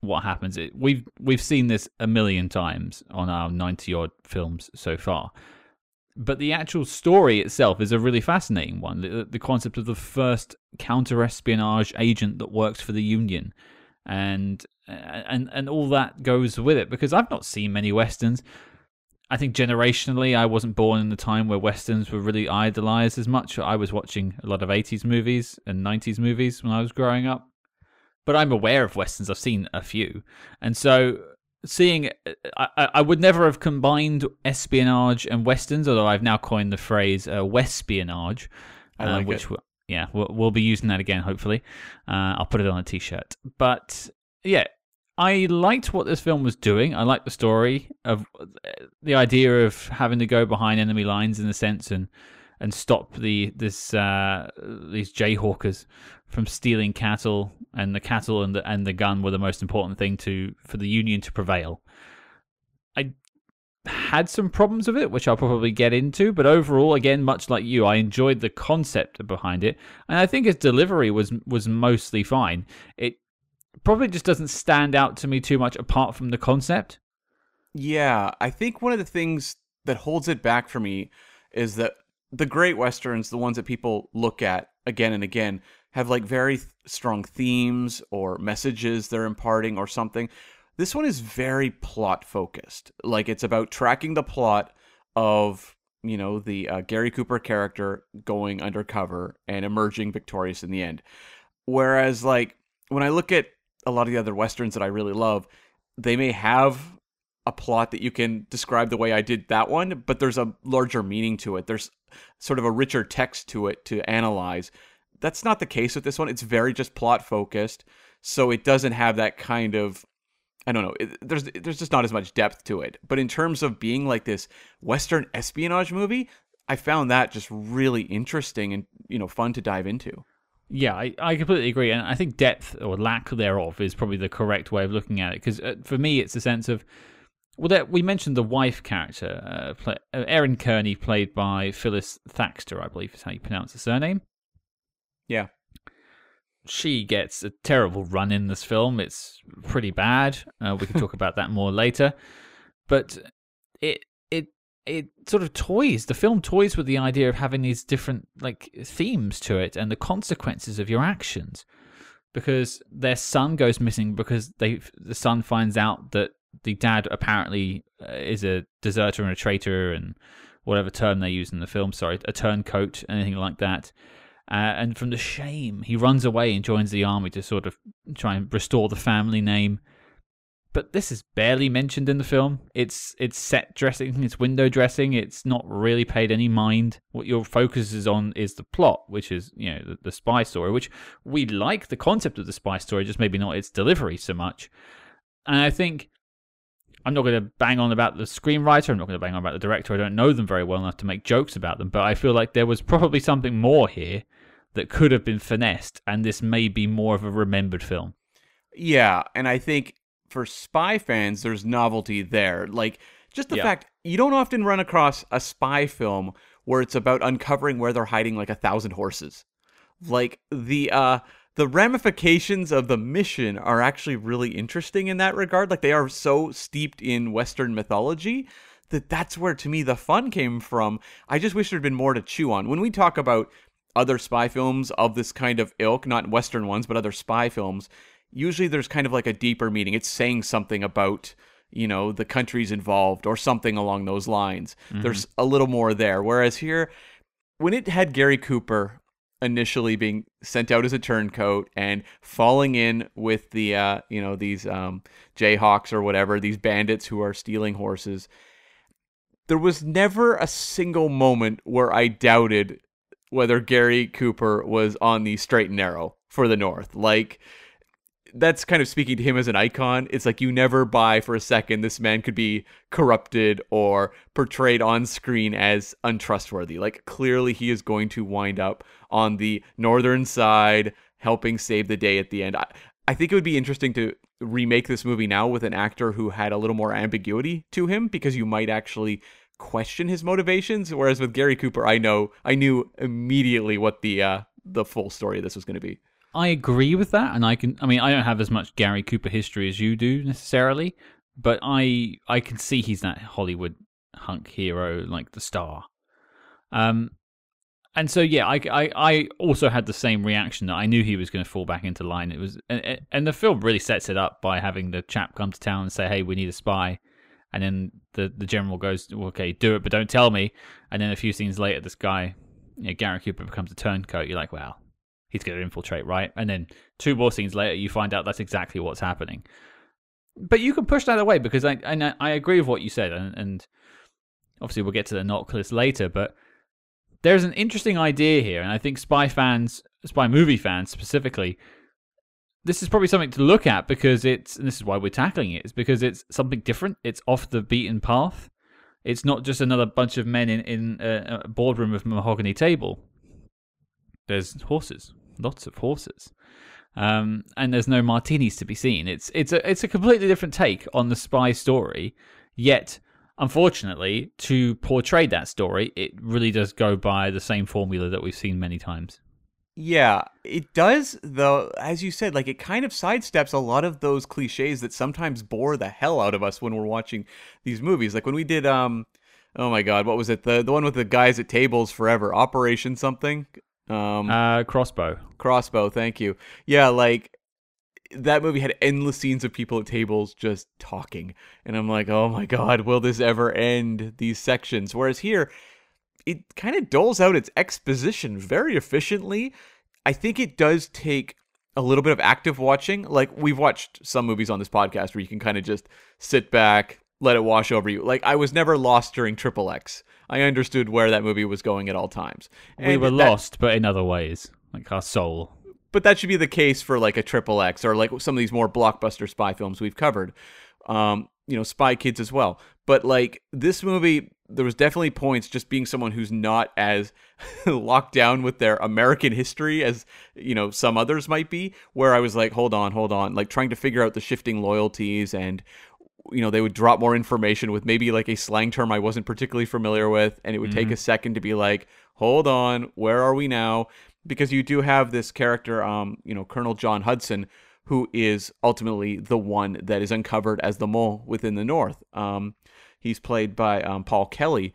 [0.00, 0.56] What happens?
[0.56, 5.30] It, we've we've seen this a million times on our ninety odd films so far,
[6.16, 9.00] but the actual story itself is a really fascinating one.
[9.00, 13.54] The, the concept of the first counter espionage agent that works for the Union
[14.10, 18.42] and and and all that goes with it because I've not seen many westerns.
[19.32, 23.28] I think generationally, I wasn't born in the time where westerns were really idolized as
[23.28, 23.60] much.
[23.60, 27.28] I was watching a lot of 80s movies and 90s movies when I was growing
[27.28, 27.48] up.
[28.26, 29.30] But I'm aware of westerns.
[29.30, 30.24] I've seen a few.
[30.60, 31.18] And so
[31.64, 32.10] seeing,
[32.56, 37.28] I, I would never have combined espionage and westerns, although I've now coined the phrase
[37.28, 38.48] uh, wespionage,
[38.98, 39.46] uh, like which
[39.90, 41.62] yeah, we'll, we'll be using that again, hopefully.
[42.06, 43.36] Uh, I'll put it on a t shirt.
[43.58, 44.08] But
[44.44, 44.64] yeah,
[45.18, 46.94] I liked what this film was doing.
[46.94, 48.24] I liked the story of
[49.02, 52.08] the idea of having to go behind enemy lines in a sense and
[52.60, 54.50] and stop the this uh,
[54.92, 55.86] these jayhawkers
[56.28, 59.98] from stealing cattle, and the cattle and the and the gun were the most important
[59.98, 61.82] thing to for the Union to prevail.
[63.86, 66.32] Had some problems with it, which I'll probably get into.
[66.32, 70.46] But overall, again, much like you, I enjoyed the concept behind it, and I think
[70.46, 72.66] its delivery was was mostly fine.
[72.98, 73.18] It
[73.82, 76.98] probably just doesn't stand out to me too much apart from the concept.
[77.72, 81.10] Yeah, I think one of the things that holds it back for me
[81.52, 81.94] is that
[82.32, 85.62] the great westerns, the ones that people look at again and again,
[85.92, 90.28] have like very th- strong themes or messages they're imparting or something
[90.80, 92.90] this one is very plot focused.
[93.04, 94.72] Like it's about tracking the plot
[95.14, 100.82] of you know the uh, Gary Cooper character going undercover and emerging victorious in the
[100.82, 101.02] end.
[101.66, 102.56] Whereas like
[102.88, 103.48] when I look at
[103.84, 105.46] a lot of the other westerns that I really love,
[105.98, 106.80] they may have
[107.44, 110.54] a plot that you can describe the way I did that one, but there's a
[110.64, 111.66] larger meaning to it.
[111.66, 111.90] There's
[112.38, 114.70] sort of a richer text to it to analyze.
[115.20, 116.30] That's not the case with this one.
[116.30, 117.84] It's very just plot focused,
[118.22, 120.06] so it doesn't have that kind of
[120.66, 120.94] I don't know.
[121.00, 122.98] It, there's there's just not as much depth to it.
[123.06, 124.48] But in terms of being like this
[124.80, 126.28] Western espionage movie,
[126.68, 130.24] I found that just really interesting and you know fun to dive into.
[130.68, 134.28] Yeah, I, I completely agree, and I think depth or lack thereof is probably the
[134.28, 135.36] correct way of looking at it.
[135.36, 136.84] Because uh, for me, it's a sense of
[137.56, 142.20] well, there, we mentioned the wife character, uh, play, uh, Erin Kearney, played by Phyllis
[142.28, 144.22] Thaxter, I believe is how you pronounce the surname.
[145.26, 145.48] Yeah
[146.66, 149.00] she gets a terrible run in this film.
[149.00, 150.38] It's pretty bad.
[150.60, 152.12] Uh, we can talk about that more later.
[152.88, 153.18] But
[153.80, 154.48] it it
[154.86, 158.70] it sort of toys the film toys with the idea of having these different like
[158.84, 161.64] themes to it and the consequences of your actions
[162.32, 166.30] because their son goes missing because they the son finds out that
[166.64, 170.16] the dad apparently uh, is a deserter and a traitor and
[170.64, 173.92] whatever term they use in the film sorry a turncoat anything like that
[174.50, 177.76] uh, and from the shame he runs away and joins the army to sort of
[178.14, 179.80] try and restore the family name
[180.72, 182.60] but this is barely mentioned in the film.
[182.74, 185.14] It's it's set dressing, it's window dressing.
[185.14, 187.00] It's not really paid any mind.
[187.10, 190.44] What your focus is on is the plot, which is you know the, the spy
[190.44, 190.90] story, which
[191.24, 194.70] we like the concept of the spy story, just maybe not its delivery so much.
[195.46, 196.08] And I think
[197.04, 198.90] I'm not going to bang on about the screenwriter.
[198.90, 199.94] I'm not going to bang on about the director.
[199.94, 201.88] I don't know them very well enough to make jokes about them.
[201.88, 204.22] But I feel like there was probably something more here
[204.74, 208.14] that could have been finessed, and this may be more of a remembered film.
[208.74, 209.94] Yeah, and I think
[210.28, 212.66] for spy fans, there's novelty there.
[212.68, 212.98] Like
[213.34, 213.64] just the Yeah.
[213.64, 216.32] fact you don't often run across a spy film
[216.64, 219.44] where it's about uncovering where they're hiding like a thousand horses.
[220.06, 221.18] Like the uh
[221.56, 225.68] the ramifications of the mission are actually really interesting in that regard.
[225.68, 228.48] Like they are so steeped in Western mythology
[228.90, 231.00] that that's where to me the fun came from.
[231.28, 232.68] I just wish there'd been more to chew on.
[232.68, 233.50] When we talk about
[233.96, 237.88] other spy films of this kind of ilk, not Western ones, but other spy films,
[238.30, 239.94] usually there's kind of like a deeper meaning.
[239.94, 241.34] It's saying something about,
[241.70, 244.76] you know, the countries involved or something along those lines.
[245.02, 246.22] There's a little more there.
[246.22, 246.90] Whereas here,
[247.58, 249.00] when it had Gary Cooper
[249.42, 254.36] initially being sent out as a turncoat and falling in with the uh, you know
[254.36, 255.02] these um,
[255.36, 258.28] Jayhawks or whatever these bandits who are stealing horses,
[259.48, 262.80] there was never a single moment where I doubted
[263.30, 266.94] whether Gary Cooper was on the straight and narrow for the North.
[266.94, 267.40] Like
[268.34, 270.06] that's kind of speaking to him as an icon.
[270.10, 274.82] It's like you never buy for a second this man could be corrupted or portrayed
[274.82, 276.78] on screen as untrustworthy.
[276.78, 281.96] Like clearly he is going to wind up on the northern side helping save the
[281.96, 282.56] day at the end.
[282.56, 282.66] I,
[283.08, 286.30] I think it would be interesting to remake this movie now with an actor who
[286.30, 289.20] had a little more ambiguity to him because you might actually
[289.60, 294.40] question his motivations whereas with Gary Cooper I know I knew immediately what the uh
[294.64, 296.00] the full story of this was going to be.
[296.34, 297.76] I agree with that, and I can.
[297.80, 300.94] I mean, I don't have as much Gary Cooper history as you do necessarily,
[301.36, 303.74] but I I can see he's that Hollywood
[304.14, 305.84] hunk hero, like the star.
[306.72, 307.10] Um,
[307.96, 311.16] and so yeah, I, I, I also had the same reaction that I knew he
[311.16, 312.30] was going to fall back into line.
[312.30, 315.50] It was, and, and the film really sets it up by having the chap come
[315.50, 317.00] to town and say, "Hey, we need a spy,"
[317.52, 320.52] and then the the general goes, "Okay, do it, but don't tell me."
[320.90, 322.34] And then a few scenes later, this guy,
[322.76, 324.28] you know, Gary Cooper, becomes a turncoat.
[324.28, 324.76] You're like, "Wow,
[325.28, 326.66] he's going to infiltrate, right?" And then
[326.98, 329.44] two more scenes later, you find out that's exactly what's happening.
[330.36, 333.12] But you can push that away because I I, I agree with what you said,
[333.12, 333.66] and, and
[334.60, 336.36] obviously we'll get to the NOC later, but
[337.22, 341.58] there's an interesting idea here, and I think spy fans, spy movie fans specifically,
[342.64, 345.52] this is probably something to look at because it's, and this is why we're tackling
[345.52, 346.98] it, is because it's something different.
[347.04, 348.50] It's off the beaten path.
[349.02, 353.02] It's not just another bunch of men in, in a, boardroom with mahogany table.
[354.28, 356.32] There's horses, lots of horses.
[356.96, 359.08] Um, and there's no martinis to be seen.
[359.08, 362.14] It's it's a it's a completely different take on the spy story.
[362.56, 362.98] Yet,
[363.38, 368.34] unfortunately, to portray that story, it really does go by the same formula that we've
[368.34, 369.20] seen many times.
[369.82, 371.72] Yeah, it does though.
[371.78, 375.42] As you said, like it kind of sidesteps a lot of those cliches that sometimes
[375.42, 377.24] bore the hell out of us when we're watching
[377.64, 378.14] these movies.
[378.14, 379.06] Like when we did, um,
[379.56, 380.42] oh my god, what was it?
[380.42, 383.46] The the one with the guys at tables forever, Operation something.
[383.88, 385.18] Um, Uh, crossbow.
[385.38, 386.36] Crossbow, thank you.
[386.66, 387.34] Yeah, like
[388.10, 391.34] that movie had endless scenes of people at tables just talking.
[391.64, 394.12] And I'm like, oh my God, will this ever end?
[394.18, 394.94] These sections.
[394.94, 395.50] Whereas here,
[396.26, 399.54] it kind of doles out its exposition very efficiently.
[400.06, 401.36] I think it does take
[401.76, 403.02] a little bit of active watching.
[403.02, 406.50] Like we've watched some movies on this podcast where you can kind of just sit
[406.50, 408.02] back, let it wash over you.
[408.02, 410.02] Like I was never lost during Triple X.
[410.28, 412.48] I understood where that movie was going at all times.
[412.78, 415.52] we were that- lost, but in other ways, like our soul.
[415.92, 418.38] but that should be the case for like a triple X or like some of
[418.38, 420.32] these more blockbuster spy films we've covered.
[420.86, 422.60] Um, you know, Spy Kids as well.
[422.86, 427.12] But like this movie, there was definitely points just being someone who's not as
[427.66, 431.74] locked down with their American history as you know some others might be.
[431.92, 434.60] Where I was like, hold on, hold on, like trying to figure out the shifting
[434.60, 435.62] loyalties and
[436.32, 439.26] you know they would drop more information with maybe like a slang term I wasn't
[439.26, 443.22] particularly familiar with, and it would take a second to be like, hold on, where
[443.22, 443.86] are we now?
[444.26, 447.46] Because you do have this character, um, you know, Colonel John Hudson,
[447.84, 452.02] who is ultimately the one that is uncovered as the mole within the North.
[452.12, 452.54] Um,
[453.00, 454.72] he's played by um, Paul Kelly,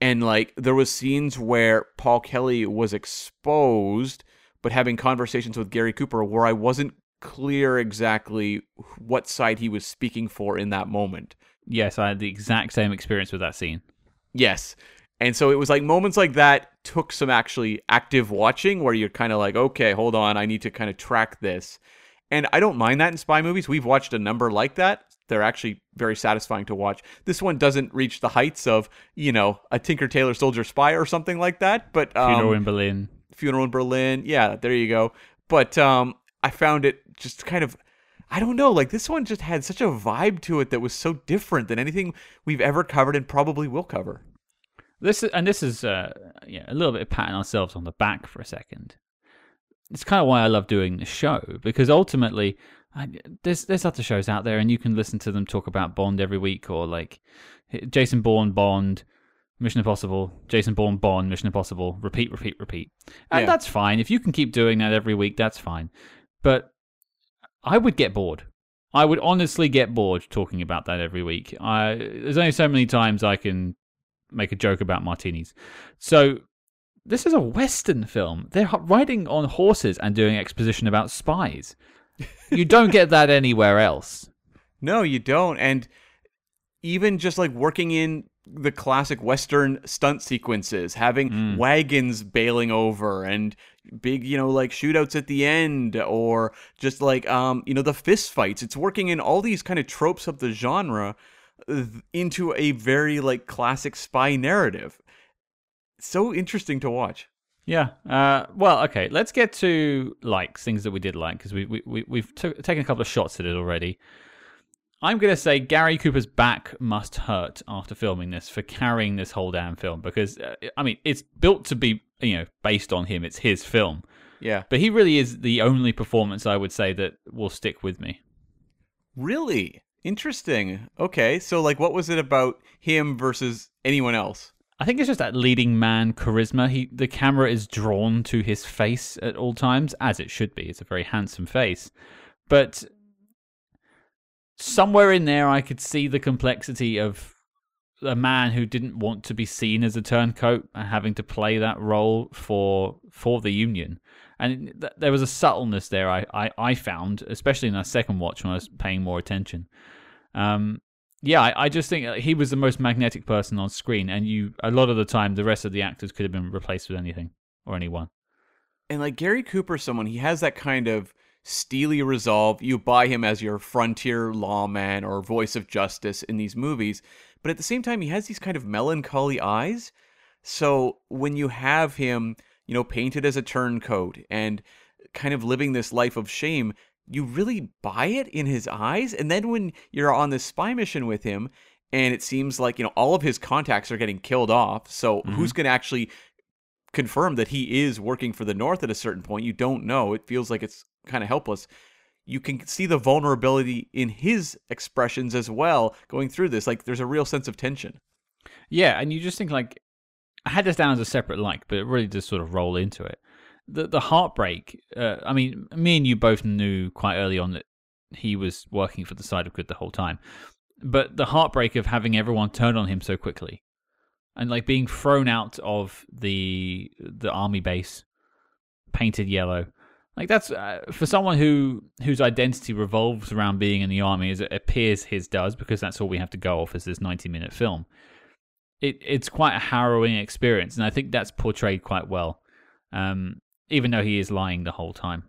[0.00, 4.24] and like there was scenes where Paul Kelly was exposed,
[4.62, 8.62] but having conversations with Gary Cooper where I wasn't clear exactly
[8.98, 11.34] what side he was speaking for in that moment.
[11.66, 13.82] Yes, I had the exact same experience with that scene.
[14.32, 14.76] Yes.
[15.18, 19.08] And so it was like moments like that took some actually active watching where you're
[19.08, 21.78] kind of like, okay, hold on, I need to kind of track this.
[22.30, 23.68] And I don't mind that in spy movies.
[23.68, 25.04] We've watched a number like that.
[25.28, 27.02] They're actually very satisfying to watch.
[27.24, 31.06] This one doesn't reach the heights of, you know, a Tinker Tailor Soldier Spy or
[31.06, 31.92] something like that.
[31.92, 33.08] But um, Funeral in Berlin.
[33.34, 34.22] Funeral in Berlin.
[34.24, 35.12] Yeah, there you go.
[35.48, 37.76] But um, I found it just kind of,
[38.30, 40.92] I don't know, like this one just had such a vibe to it that was
[40.92, 42.14] so different than anything
[42.44, 44.22] we've ever covered and probably will cover.
[45.00, 46.12] This is, and this is uh,
[46.46, 48.96] yeah, a little bit of patting ourselves on the back for a second.
[49.90, 52.56] It's kind of why I love doing the show because ultimately,
[52.96, 53.08] I,
[53.42, 56.20] there's there's other shows out there, and you can listen to them talk about Bond
[56.20, 57.20] every week, or like
[57.90, 59.04] Jason Bourne Bond,
[59.60, 62.90] Mission Impossible, Jason Bourne Bond, Mission Impossible, repeat, repeat, repeat,
[63.30, 63.46] and Yeah.
[63.46, 64.00] that's fine.
[64.00, 65.90] If you can keep doing that every week, that's fine.
[66.42, 66.72] But
[67.62, 68.44] I would get bored.
[68.94, 71.54] I would honestly get bored talking about that every week.
[71.60, 73.76] I there's only so many times I can
[74.32, 75.52] make a joke about martinis.
[75.98, 76.38] So
[77.04, 78.48] this is a western film.
[78.52, 81.76] They're riding on horses and doing exposition about spies.
[82.50, 84.28] You don't get that anywhere else.
[84.80, 85.58] No, you don't.
[85.58, 85.86] And
[86.82, 91.56] even just like working in the classic Western stunt sequences, having Mm.
[91.56, 93.56] wagons bailing over and
[94.00, 97.92] big, you know, like shootouts at the end, or just like, um, you know, the
[97.94, 98.62] fist fights.
[98.62, 101.16] It's working in all these kind of tropes of the genre
[101.68, 105.00] uh, into a very like classic spy narrative.
[105.98, 107.28] So interesting to watch.
[107.66, 107.90] Yeah.
[108.08, 109.08] Uh, well, okay.
[109.08, 112.52] Let's get to likes, things that we did like, because we, we, we, we've t-
[112.52, 113.98] taken a couple of shots at it already.
[115.02, 119.32] I'm going to say Gary Cooper's back must hurt after filming this for carrying this
[119.32, 123.04] whole damn film because, uh, I mean, it's built to be, you know, based on
[123.04, 123.24] him.
[123.24, 124.04] It's his film.
[124.40, 124.62] Yeah.
[124.70, 128.20] But he really is the only performance I would say that will stick with me.
[129.16, 129.82] Really?
[130.04, 130.88] Interesting.
[130.98, 131.40] Okay.
[131.40, 134.52] So like what was it about him versus anyone else?
[134.78, 136.68] I think it's just that leading man charisma.
[136.68, 140.64] He the camera is drawn to his face at all times, as it should be.
[140.68, 141.90] It's a very handsome face.
[142.48, 142.84] But
[144.56, 147.34] somewhere in there I could see the complexity of
[148.02, 151.58] a man who didn't want to be seen as a turncoat and having to play
[151.58, 153.98] that role for for the union.
[154.38, 158.18] And th- there was a subtleness there I, I, I found, especially in our second
[158.18, 159.66] watch when I was paying more attention.
[160.34, 160.82] Um,
[161.26, 164.26] yeah, I, I just think uh, he was the most magnetic person on screen, and
[164.26, 166.88] you a lot of the time the rest of the actors could have been replaced
[166.88, 167.30] with anything
[167.66, 168.08] or anyone.
[168.88, 171.12] And like Gary Cooper, someone he has that kind of
[171.44, 172.62] steely resolve.
[172.62, 177.02] You buy him as your frontier lawman or voice of justice in these movies,
[177.42, 179.92] but at the same time, he has these kind of melancholy eyes.
[180.42, 184.62] So when you have him, you know, painted as a turncoat and
[185.12, 186.72] kind of living this life of shame,
[187.08, 189.14] you really buy it in his eyes.
[189.14, 191.50] And then when you're on this spy mission with him,
[191.92, 194.90] and it seems like you know all of his contacts are getting killed off.
[194.90, 195.56] So who's mm-hmm.
[195.56, 196.10] going to actually
[196.96, 199.44] confirm that he is working for the North at a certain point.
[199.44, 200.14] You don't know.
[200.14, 201.66] It feels like it's kind of helpless.
[202.24, 206.66] You can see the vulnerability in his expressions as well going through this.
[206.66, 208.00] Like there's a real sense of tension.
[208.70, 209.78] Yeah, and you just think like
[210.46, 212.76] I had this down as a separate like, but it really does sort of roll
[212.76, 213.18] into it.
[213.68, 214.80] The the heartbreak.
[214.96, 217.64] Uh, I mean, me and you both knew quite early on that
[218.10, 220.18] he was working for the side of good the whole time,
[220.82, 223.62] but the heartbreak of having everyone turn on him so quickly,
[224.36, 228.04] and like being thrown out of the the army base,
[228.92, 229.66] painted yellow.
[230.16, 234.40] Like that's uh, for someone who whose identity revolves around being in the army, as
[234.40, 237.28] it appears his does, because that's all we have to go off as this ninety
[237.28, 237.84] minute film
[238.80, 242.40] it it's quite a harrowing experience, and I think that's portrayed quite well,
[242.92, 245.24] um, even though he is lying the whole time.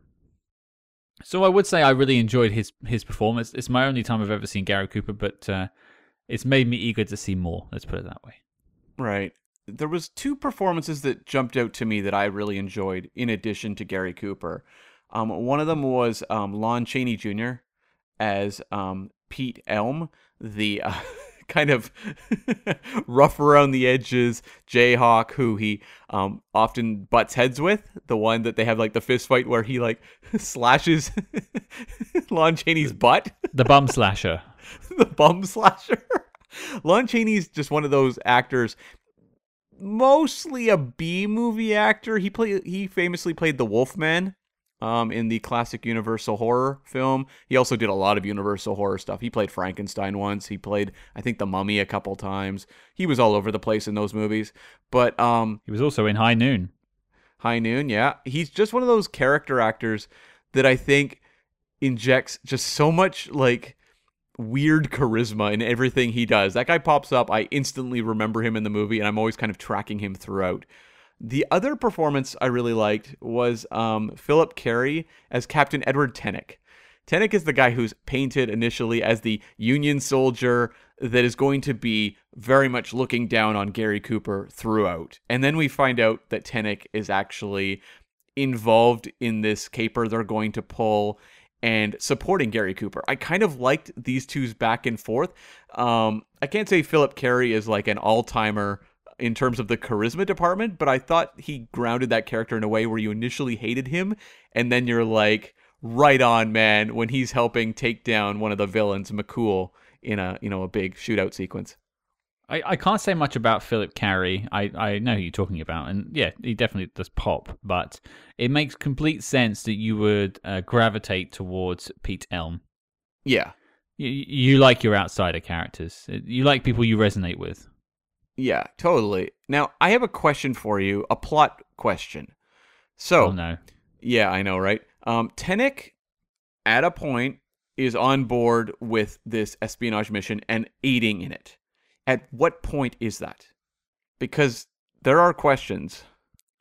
[1.23, 3.53] So I would say I really enjoyed his his performance.
[3.53, 5.67] It's my only time I've ever seen Gary Cooper, but uh,
[6.27, 7.67] it's made me eager to see more.
[7.71, 8.35] Let's put it that way.
[8.97, 9.33] Right.
[9.67, 13.75] There was two performances that jumped out to me that I really enjoyed in addition
[13.75, 14.63] to Gary Cooper.
[15.09, 17.53] Um, one of them was um, Lon Chaney Jr.
[18.19, 20.09] as um, Pete Elm,
[20.39, 20.93] the uh,
[21.47, 21.91] kind of
[23.07, 27.89] rough around the edges Jayhawk who he um, often butts heads with.
[28.07, 30.01] The one that they have like the fist fight where he like
[30.37, 31.11] slashes
[32.29, 34.41] Lon Chaney's butt The bum slasher.
[34.97, 36.03] the bum slasher.
[36.83, 38.75] Lon Chaney's just one of those actors,
[39.79, 42.17] mostly a B movie actor.
[42.17, 44.35] He played he famously played the Wolfman
[44.81, 47.25] um, in the classic Universal horror film.
[47.47, 49.21] He also did a lot of Universal horror stuff.
[49.21, 50.47] He played Frankenstein once.
[50.47, 52.67] He played, I think, the Mummy a couple times.
[52.93, 54.53] He was all over the place in those movies.
[54.91, 56.69] But um, He was also in High Noon.
[57.39, 60.07] High Noon, yeah, he's just one of those character actors
[60.53, 61.21] that I think
[61.79, 63.77] injects just so much like
[64.39, 66.53] weird charisma in everything he does.
[66.53, 69.49] That guy pops up, I instantly remember him in the movie, and I'm always kind
[69.49, 70.65] of tracking him throughout.
[71.19, 76.57] The other performance I really liked was um, Philip Carey as Captain Edward Tennick.
[77.07, 81.73] Tennick is the guy who's painted initially as the Union soldier that is going to
[81.73, 85.19] be very much looking down on Gary Cooper throughout.
[85.29, 87.81] And then we find out that Tennick is actually
[88.35, 91.19] involved in this caper they're going to pull
[91.63, 93.03] and supporting Gary Cooper.
[93.07, 95.33] I kind of liked these two's back and forth.
[95.73, 98.81] Um, I can't say Philip Carey is like an all timer
[99.19, 102.67] in terms of the charisma department, but I thought he grounded that character in a
[102.67, 104.15] way where you initially hated him,
[104.51, 108.67] and then you're like, right on, man, when he's helping take down one of the
[108.67, 111.75] villains, McCool, in a you know a big shootout sequence.
[112.49, 114.47] I, I can't say much about Philip Carey.
[114.53, 117.99] I, I know who you're talking about, and yeah, he definitely does pop, but
[118.37, 122.61] it makes complete sense that you would uh, gravitate towards Pete Elm.
[123.25, 123.51] Yeah,
[123.97, 126.05] You, you like your outsider characters.
[126.07, 127.67] You like people you resonate with.
[128.37, 129.31] Yeah, totally.
[129.49, 132.33] Now I have a question for you, a plot question.
[132.95, 133.57] So Oh no.
[133.99, 134.81] Yeah, I know, right?
[135.05, 135.91] Um, Tennick,
[136.65, 137.39] at a point,
[137.77, 141.57] is on board with this espionage mission and aiding in it.
[142.05, 143.47] At what point is that?
[144.19, 144.67] Because
[145.01, 146.03] there are questions.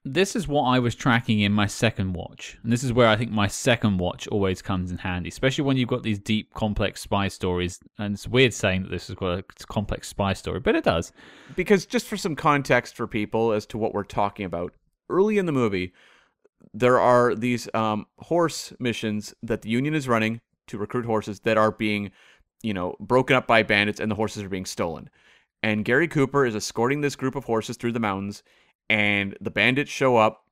[0.09, 2.57] This is what I was tracking in my second watch.
[2.63, 5.77] And this is where I think my second watch always comes in handy, especially when
[5.77, 7.81] you've got these deep, complex spy stories.
[7.99, 11.13] And it's weird saying that this is got a complex spy story, but it does.
[11.57, 14.73] Because just for some context for people as to what we're talking about,
[15.11, 15.93] early in the movie,
[16.73, 21.59] there are these um, horse missions that the Union is running to recruit horses that
[21.59, 22.13] are being,
[22.63, 25.11] you know, broken up by bandits and the horses are being stolen.
[25.65, 28.45] And Gary Cooper is escorting this group of horses through the mountains,
[28.89, 30.45] and the bandits show up,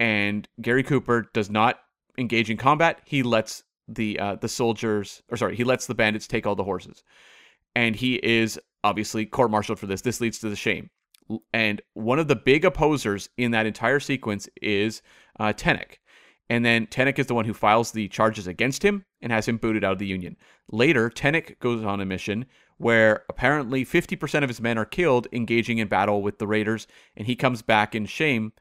[0.00, 1.80] and Gary Cooper does not
[2.18, 3.00] engage in combat.
[3.04, 6.64] He lets the uh, the soldiers, or sorry, he lets the bandits take all the
[6.64, 7.02] horses,
[7.74, 10.02] and he is obviously court-martialed for this.
[10.02, 10.90] This leads to the shame.
[11.52, 15.02] And one of the big opposers in that entire sequence is
[15.38, 15.98] uh, Tennick.
[16.52, 19.56] And then Tennick is the one who files the charges against him and has him
[19.56, 20.36] booted out of the Union.
[20.70, 22.44] Later, Tennick goes on a mission
[22.76, 26.86] where apparently 50% of his men are killed engaging in battle with the Raiders,
[27.16, 28.52] and he comes back in shame.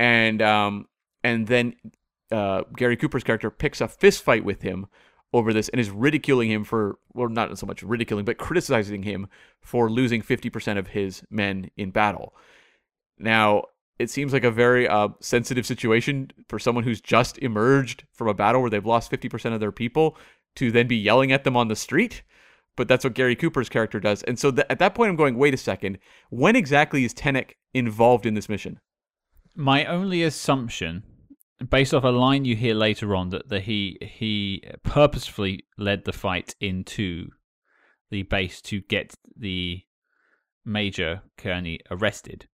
[0.00, 0.88] And um,
[1.22, 1.76] and then
[2.32, 4.88] uh, Gary Cooper's character picks a fist fight with him
[5.32, 9.28] over this and is ridiculing him for, well, not so much ridiculing, but criticizing him
[9.60, 12.34] for losing 50% of his men in battle.
[13.16, 13.66] Now,
[13.98, 18.34] it seems like a very uh, sensitive situation for someone who's just emerged from a
[18.34, 20.16] battle where they've lost 50% of their people
[20.56, 22.22] to then be yelling at them on the street.
[22.76, 24.22] But that's what Gary Cooper's character does.
[24.22, 25.98] And so th- at that point, I'm going, wait a second.
[26.30, 28.78] When exactly is Tennick involved in this mission?
[29.56, 31.02] My only assumption,
[31.68, 36.12] based off a line you hear later on, that, that he he purposefully led the
[36.12, 37.30] fight into
[38.10, 39.82] the base to get the
[40.64, 42.46] Major Kearney arrested.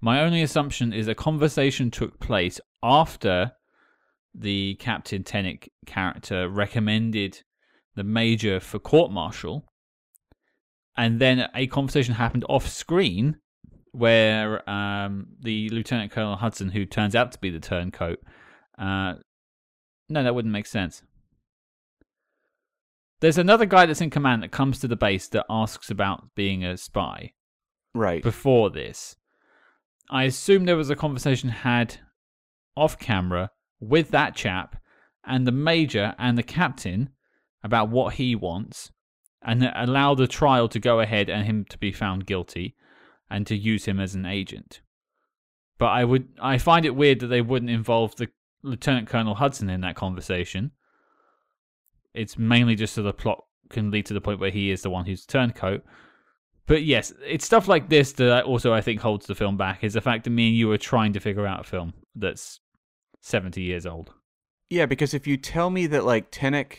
[0.00, 3.52] My only assumption is a conversation took place after
[4.34, 7.42] the Captain Tennick character recommended
[7.94, 9.64] the Major for court martial,
[10.96, 13.38] and then a conversation happened off screen
[13.92, 18.18] where um, the Lieutenant Colonel Hudson, who turns out to be the turncoat,
[18.78, 19.14] uh,
[20.10, 21.02] no, that wouldn't make sense.
[23.20, 26.62] There's another guy that's in command that comes to the base that asks about being
[26.64, 27.32] a spy
[27.94, 28.22] Right.
[28.22, 29.16] before this.
[30.10, 31.98] I assume there was a conversation had
[32.76, 33.50] off camera
[33.80, 34.76] with that chap
[35.24, 37.10] and the major and the captain
[37.62, 38.92] about what he wants
[39.42, 42.76] and allow the trial to go ahead and him to be found guilty
[43.30, 44.80] and to use him as an agent.
[45.78, 48.28] But I would I find it weird that they wouldn't involve the
[48.62, 50.72] Lieutenant Colonel Hudson in that conversation.
[52.14, 54.90] It's mainly just so the plot can lead to the point where he is the
[54.90, 55.84] one who's turncoat.
[56.66, 59.84] But yes, it's stuff like this that also I think holds the film back.
[59.84, 62.60] Is the fact that me and you are trying to figure out a film that's
[63.20, 64.10] seventy years old.
[64.68, 66.78] Yeah, because if you tell me that like Tennick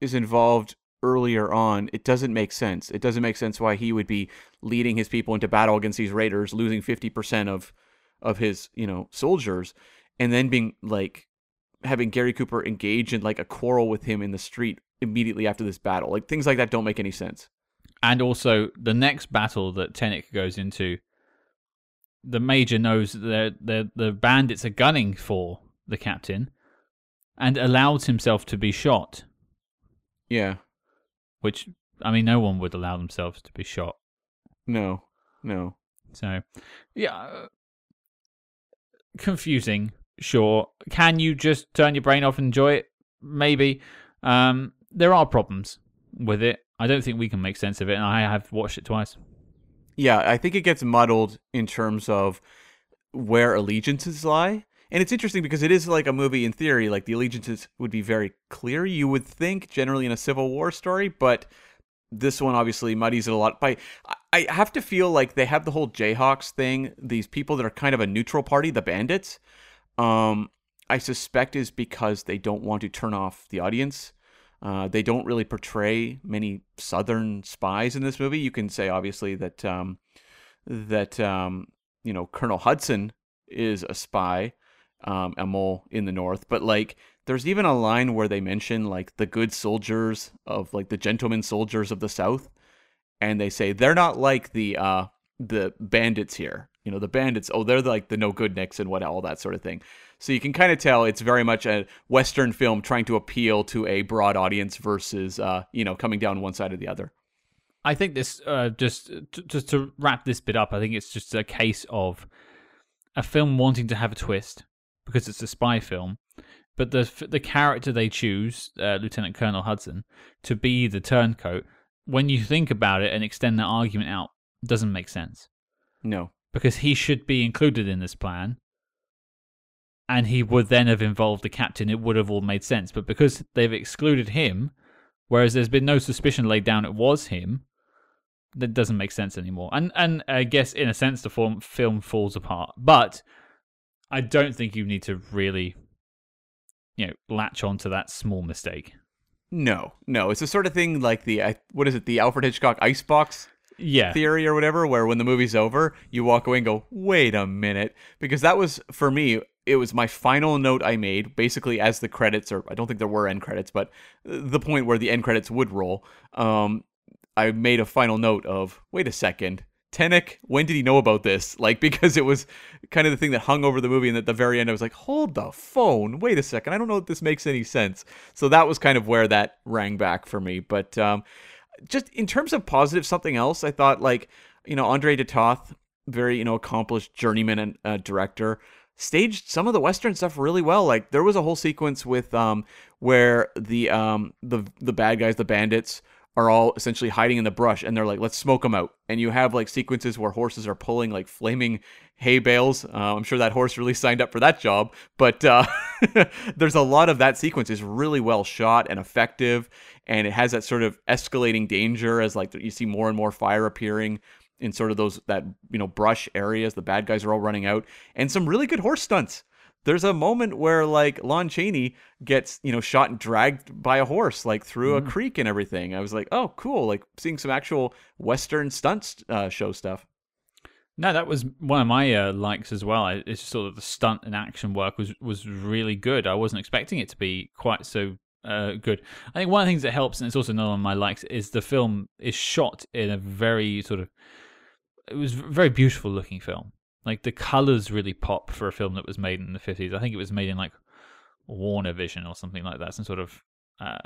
[0.00, 2.90] is involved earlier on, it doesn't make sense.
[2.90, 4.30] It doesn't make sense why he would be
[4.62, 7.72] leading his people into battle against these raiders, losing fifty percent of
[8.22, 9.74] of his you know soldiers,
[10.18, 11.26] and then being like
[11.82, 15.64] having Gary Cooper engage in like a quarrel with him in the street immediately after
[15.64, 16.10] this battle.
[16.10, 17.48] Like things like that don't make any sense.
[18.02, 20.98] And also the next battle that Tennick goes into,
[22.22, 26.50] the major knows that the the bandits are gunning for the captain,
[27.38, 29.24] and allows himself to be shot.
[30.28, 30.56] Yeah.
[31.40, 31.68] Which
[32.02, 33.96] I mean, no one would allow themselves to be shot.
[34.66, 35.04] No.
[35.42, 35.76] No.
[36.12, 36.40] So,
[36.94, 37.46] yeah, uh,
[39.18, 39.92] confusing.
[40.18, 40.68] Sure.
[40.90, 42.86] Can you just turn your brain off and enjoy it?
[43.20, 43.80] Maybe.
[44.22, 45.78] Um, there are problems
[46.16, 46.63] with it.
[46.84, 49.16] I don't think we can make sense of it, and I have watched it twice.
[49.96, 52.42] Yeah, I think it gets muddled in terms of
[53.12, 54.66] where allegiances lie.
[54.90, 57.90] And it's interesting because it is like a movie in theory, like the allegiances would
[57.90, 61.46] be very clear, you would think, generally in a Civil War story, but
[62.12, 63.60] this one obviously muddies it a lot.
[63.60, 63.78] By
[64.34, 67.70] I have to feel like they have the whole Jayhawks thing, these people that are
[67.70, 69.38] kind of a neutral party, the bandits.
[69.96, 70.50] Um,
[70.90, 74.12] I suspect is because they don't want to turn off the audience.
[74.64, 78.38] Uh, they don't really portray many Southern spies in this movie.
[78.38, 79.98] You can say obviously that um,
[80.66, 81.66] that um,
[82.02, 83.12] you know Colonel Hudson
[83.46, 84.54] is a spy,
[85.04, 86.96] um, a mole in the North, but like
[87.26, 91.42] there's even a line where they mention like the good soldiers of like the gentlemen
[91.42, 92.48] soldiers of the South,
[93.20, 95.06] and they say they're not like the uh,
[95.38, 96.70] the bandits here.
[96.84, 97.50] You know, the bandits.
[97.52, 99.82] Oh, they're like the no good nicks and what all that sort of thing.
[100.24, 103.62] So you can kind of tell it's very much a Western film trying to appeal
[103.64, 107.12] to a broad audience versus, uh, you know, coming down one side or the other.
[107.84, 110.72] I think this uh, just just to wrap this bit up.
[110.72, 112.26] I think it's just a case of
[113.14, 114.64] a film wanting to have a twist
[115.04, 116.16] because it's a spy film,
[116.78, 120.04] but the the character they choose, uh, Lieutenant Colonel Hudson,
[120.44, 121.66] to be the turncoat.
[122.06, 124.30] When you think about it and extend that argument out,
[124.64, 125.50] doesn't make sense.
[126.02, 128.56] No, because he should be included in this plan
[130.08, 132.92] and he would then have involved the captain, it would have all made sense.
[132.92, 134.70] But because they've excluded him,
[135.28, 137.64] whereas there's been no suspicion laid down it was him,
[138.56, 139.70] that doesn't make sense anymore.
[139.72, 142.72] And and I guess in a sense the form, film falls apart.
[142.76, 143.22] But
[144.10, 145.74] I don't think you need to really,
[146.96, 148.94] you know, latch onto that small mistake.
[149.50, 152.78] No, no, it's the sort of thing like the what is it, the Alfred Hitchcock
[152.82, 153.48] icebox
[153.78, 154.12] yeah.
[154.12, 157.46] theory or whatever, where when the movie's over, you walk away and go, wait a
[157.46, 157.94] minute.
[158.18, 162.08] Because that was, for me, it was my final note I made, basically as the
[162.08, 163.90] credits, or I don't think there were end credits, but
[164.24, 166.04] the point where the end credits would roll.
[166.34, 166.84] Um,
[167.36, 171.22] I made a final note of, wait a second, Tennick, when did he know about
[171.22, 171.58] this?
[171.64, 172.46] Like, because it was
[172.90, 174.72] kind of the thing that hung over the movie, and at the very end, I
[174.72, 177.64] was like, hold the phone, wait a second, I don't know if this makes any
[177.64, 178.04] sense.
[178.34, 180.60] So that was kind of where that rang back for me.
[180.60, 181.24] But um,
[181.88, 184.28] just in terms of positive, something else, I thought like,
[184.66, 185.74] you know, Andre de Toth,
[186.06, 188.60] very, you know, accomplished journeyman and uh, director,
[188.96, 190.84] staged some of the western stuff really well.
[190.84, 192.64] Like there was a whole sequence with um
[192.98, 196.02] where the um the the bad guys, the bandits
[196.36, 198.94] are all essentially hiding in the brush and they're like let's smoke them out.
[199.08, 201.80] And you have like sequences where horses are pulling like flaming
[202.16, 202.84] hay bales.
[202.84, 205.66] Uh, i'm sure that horse really signed up for that job but uh,
[206.56, 209.68] there's a lot of that sequence is really well shot and effective
[210.06, 213.32] and it has that sort of escalating danger as like you see more and more
[213.32, 214.20] fire appearing
[214.64, 216.74] in sort of those that you know brush areas.
[216.74, 217.84] The bad guys are all running out,
[218.16, 219.44] and some really good horse stunts.
[219.84, 221.94] There's a moment where like Lon Chaney
[222.24, 225.06] gets you know shot and dragged by a horse like through mm.
[225.06, 225.94] a creek and everything.
[225.94, 226.86] I was like, oh, cool!
[226.86, 230.06] Like seeing some actual Western stunts uh, show stuff.
[230.96, 233.08] No, that was one of my uh, likes as well.
[233.26, 236.26] It's sort of the stunt and action work was was really good.
[236.26, 239.02] I wasn't expecting it to be quite so uh, good.
[239.34, 240.94] I think one of the things that helps, and it's also another one of my
[240.94, 244.08] likes, is the film is shot in a very sort of
[245.08, 246.72] it was a very beautiful looking film.
[247.04, 249.92] Like the colors really pop for a film that was made in the fifties.
[249.92, 250.72] I think it was made in like
[251.46, 253.42] Warner Vision or something like that, some sort of
[253.80, 253.98] uh,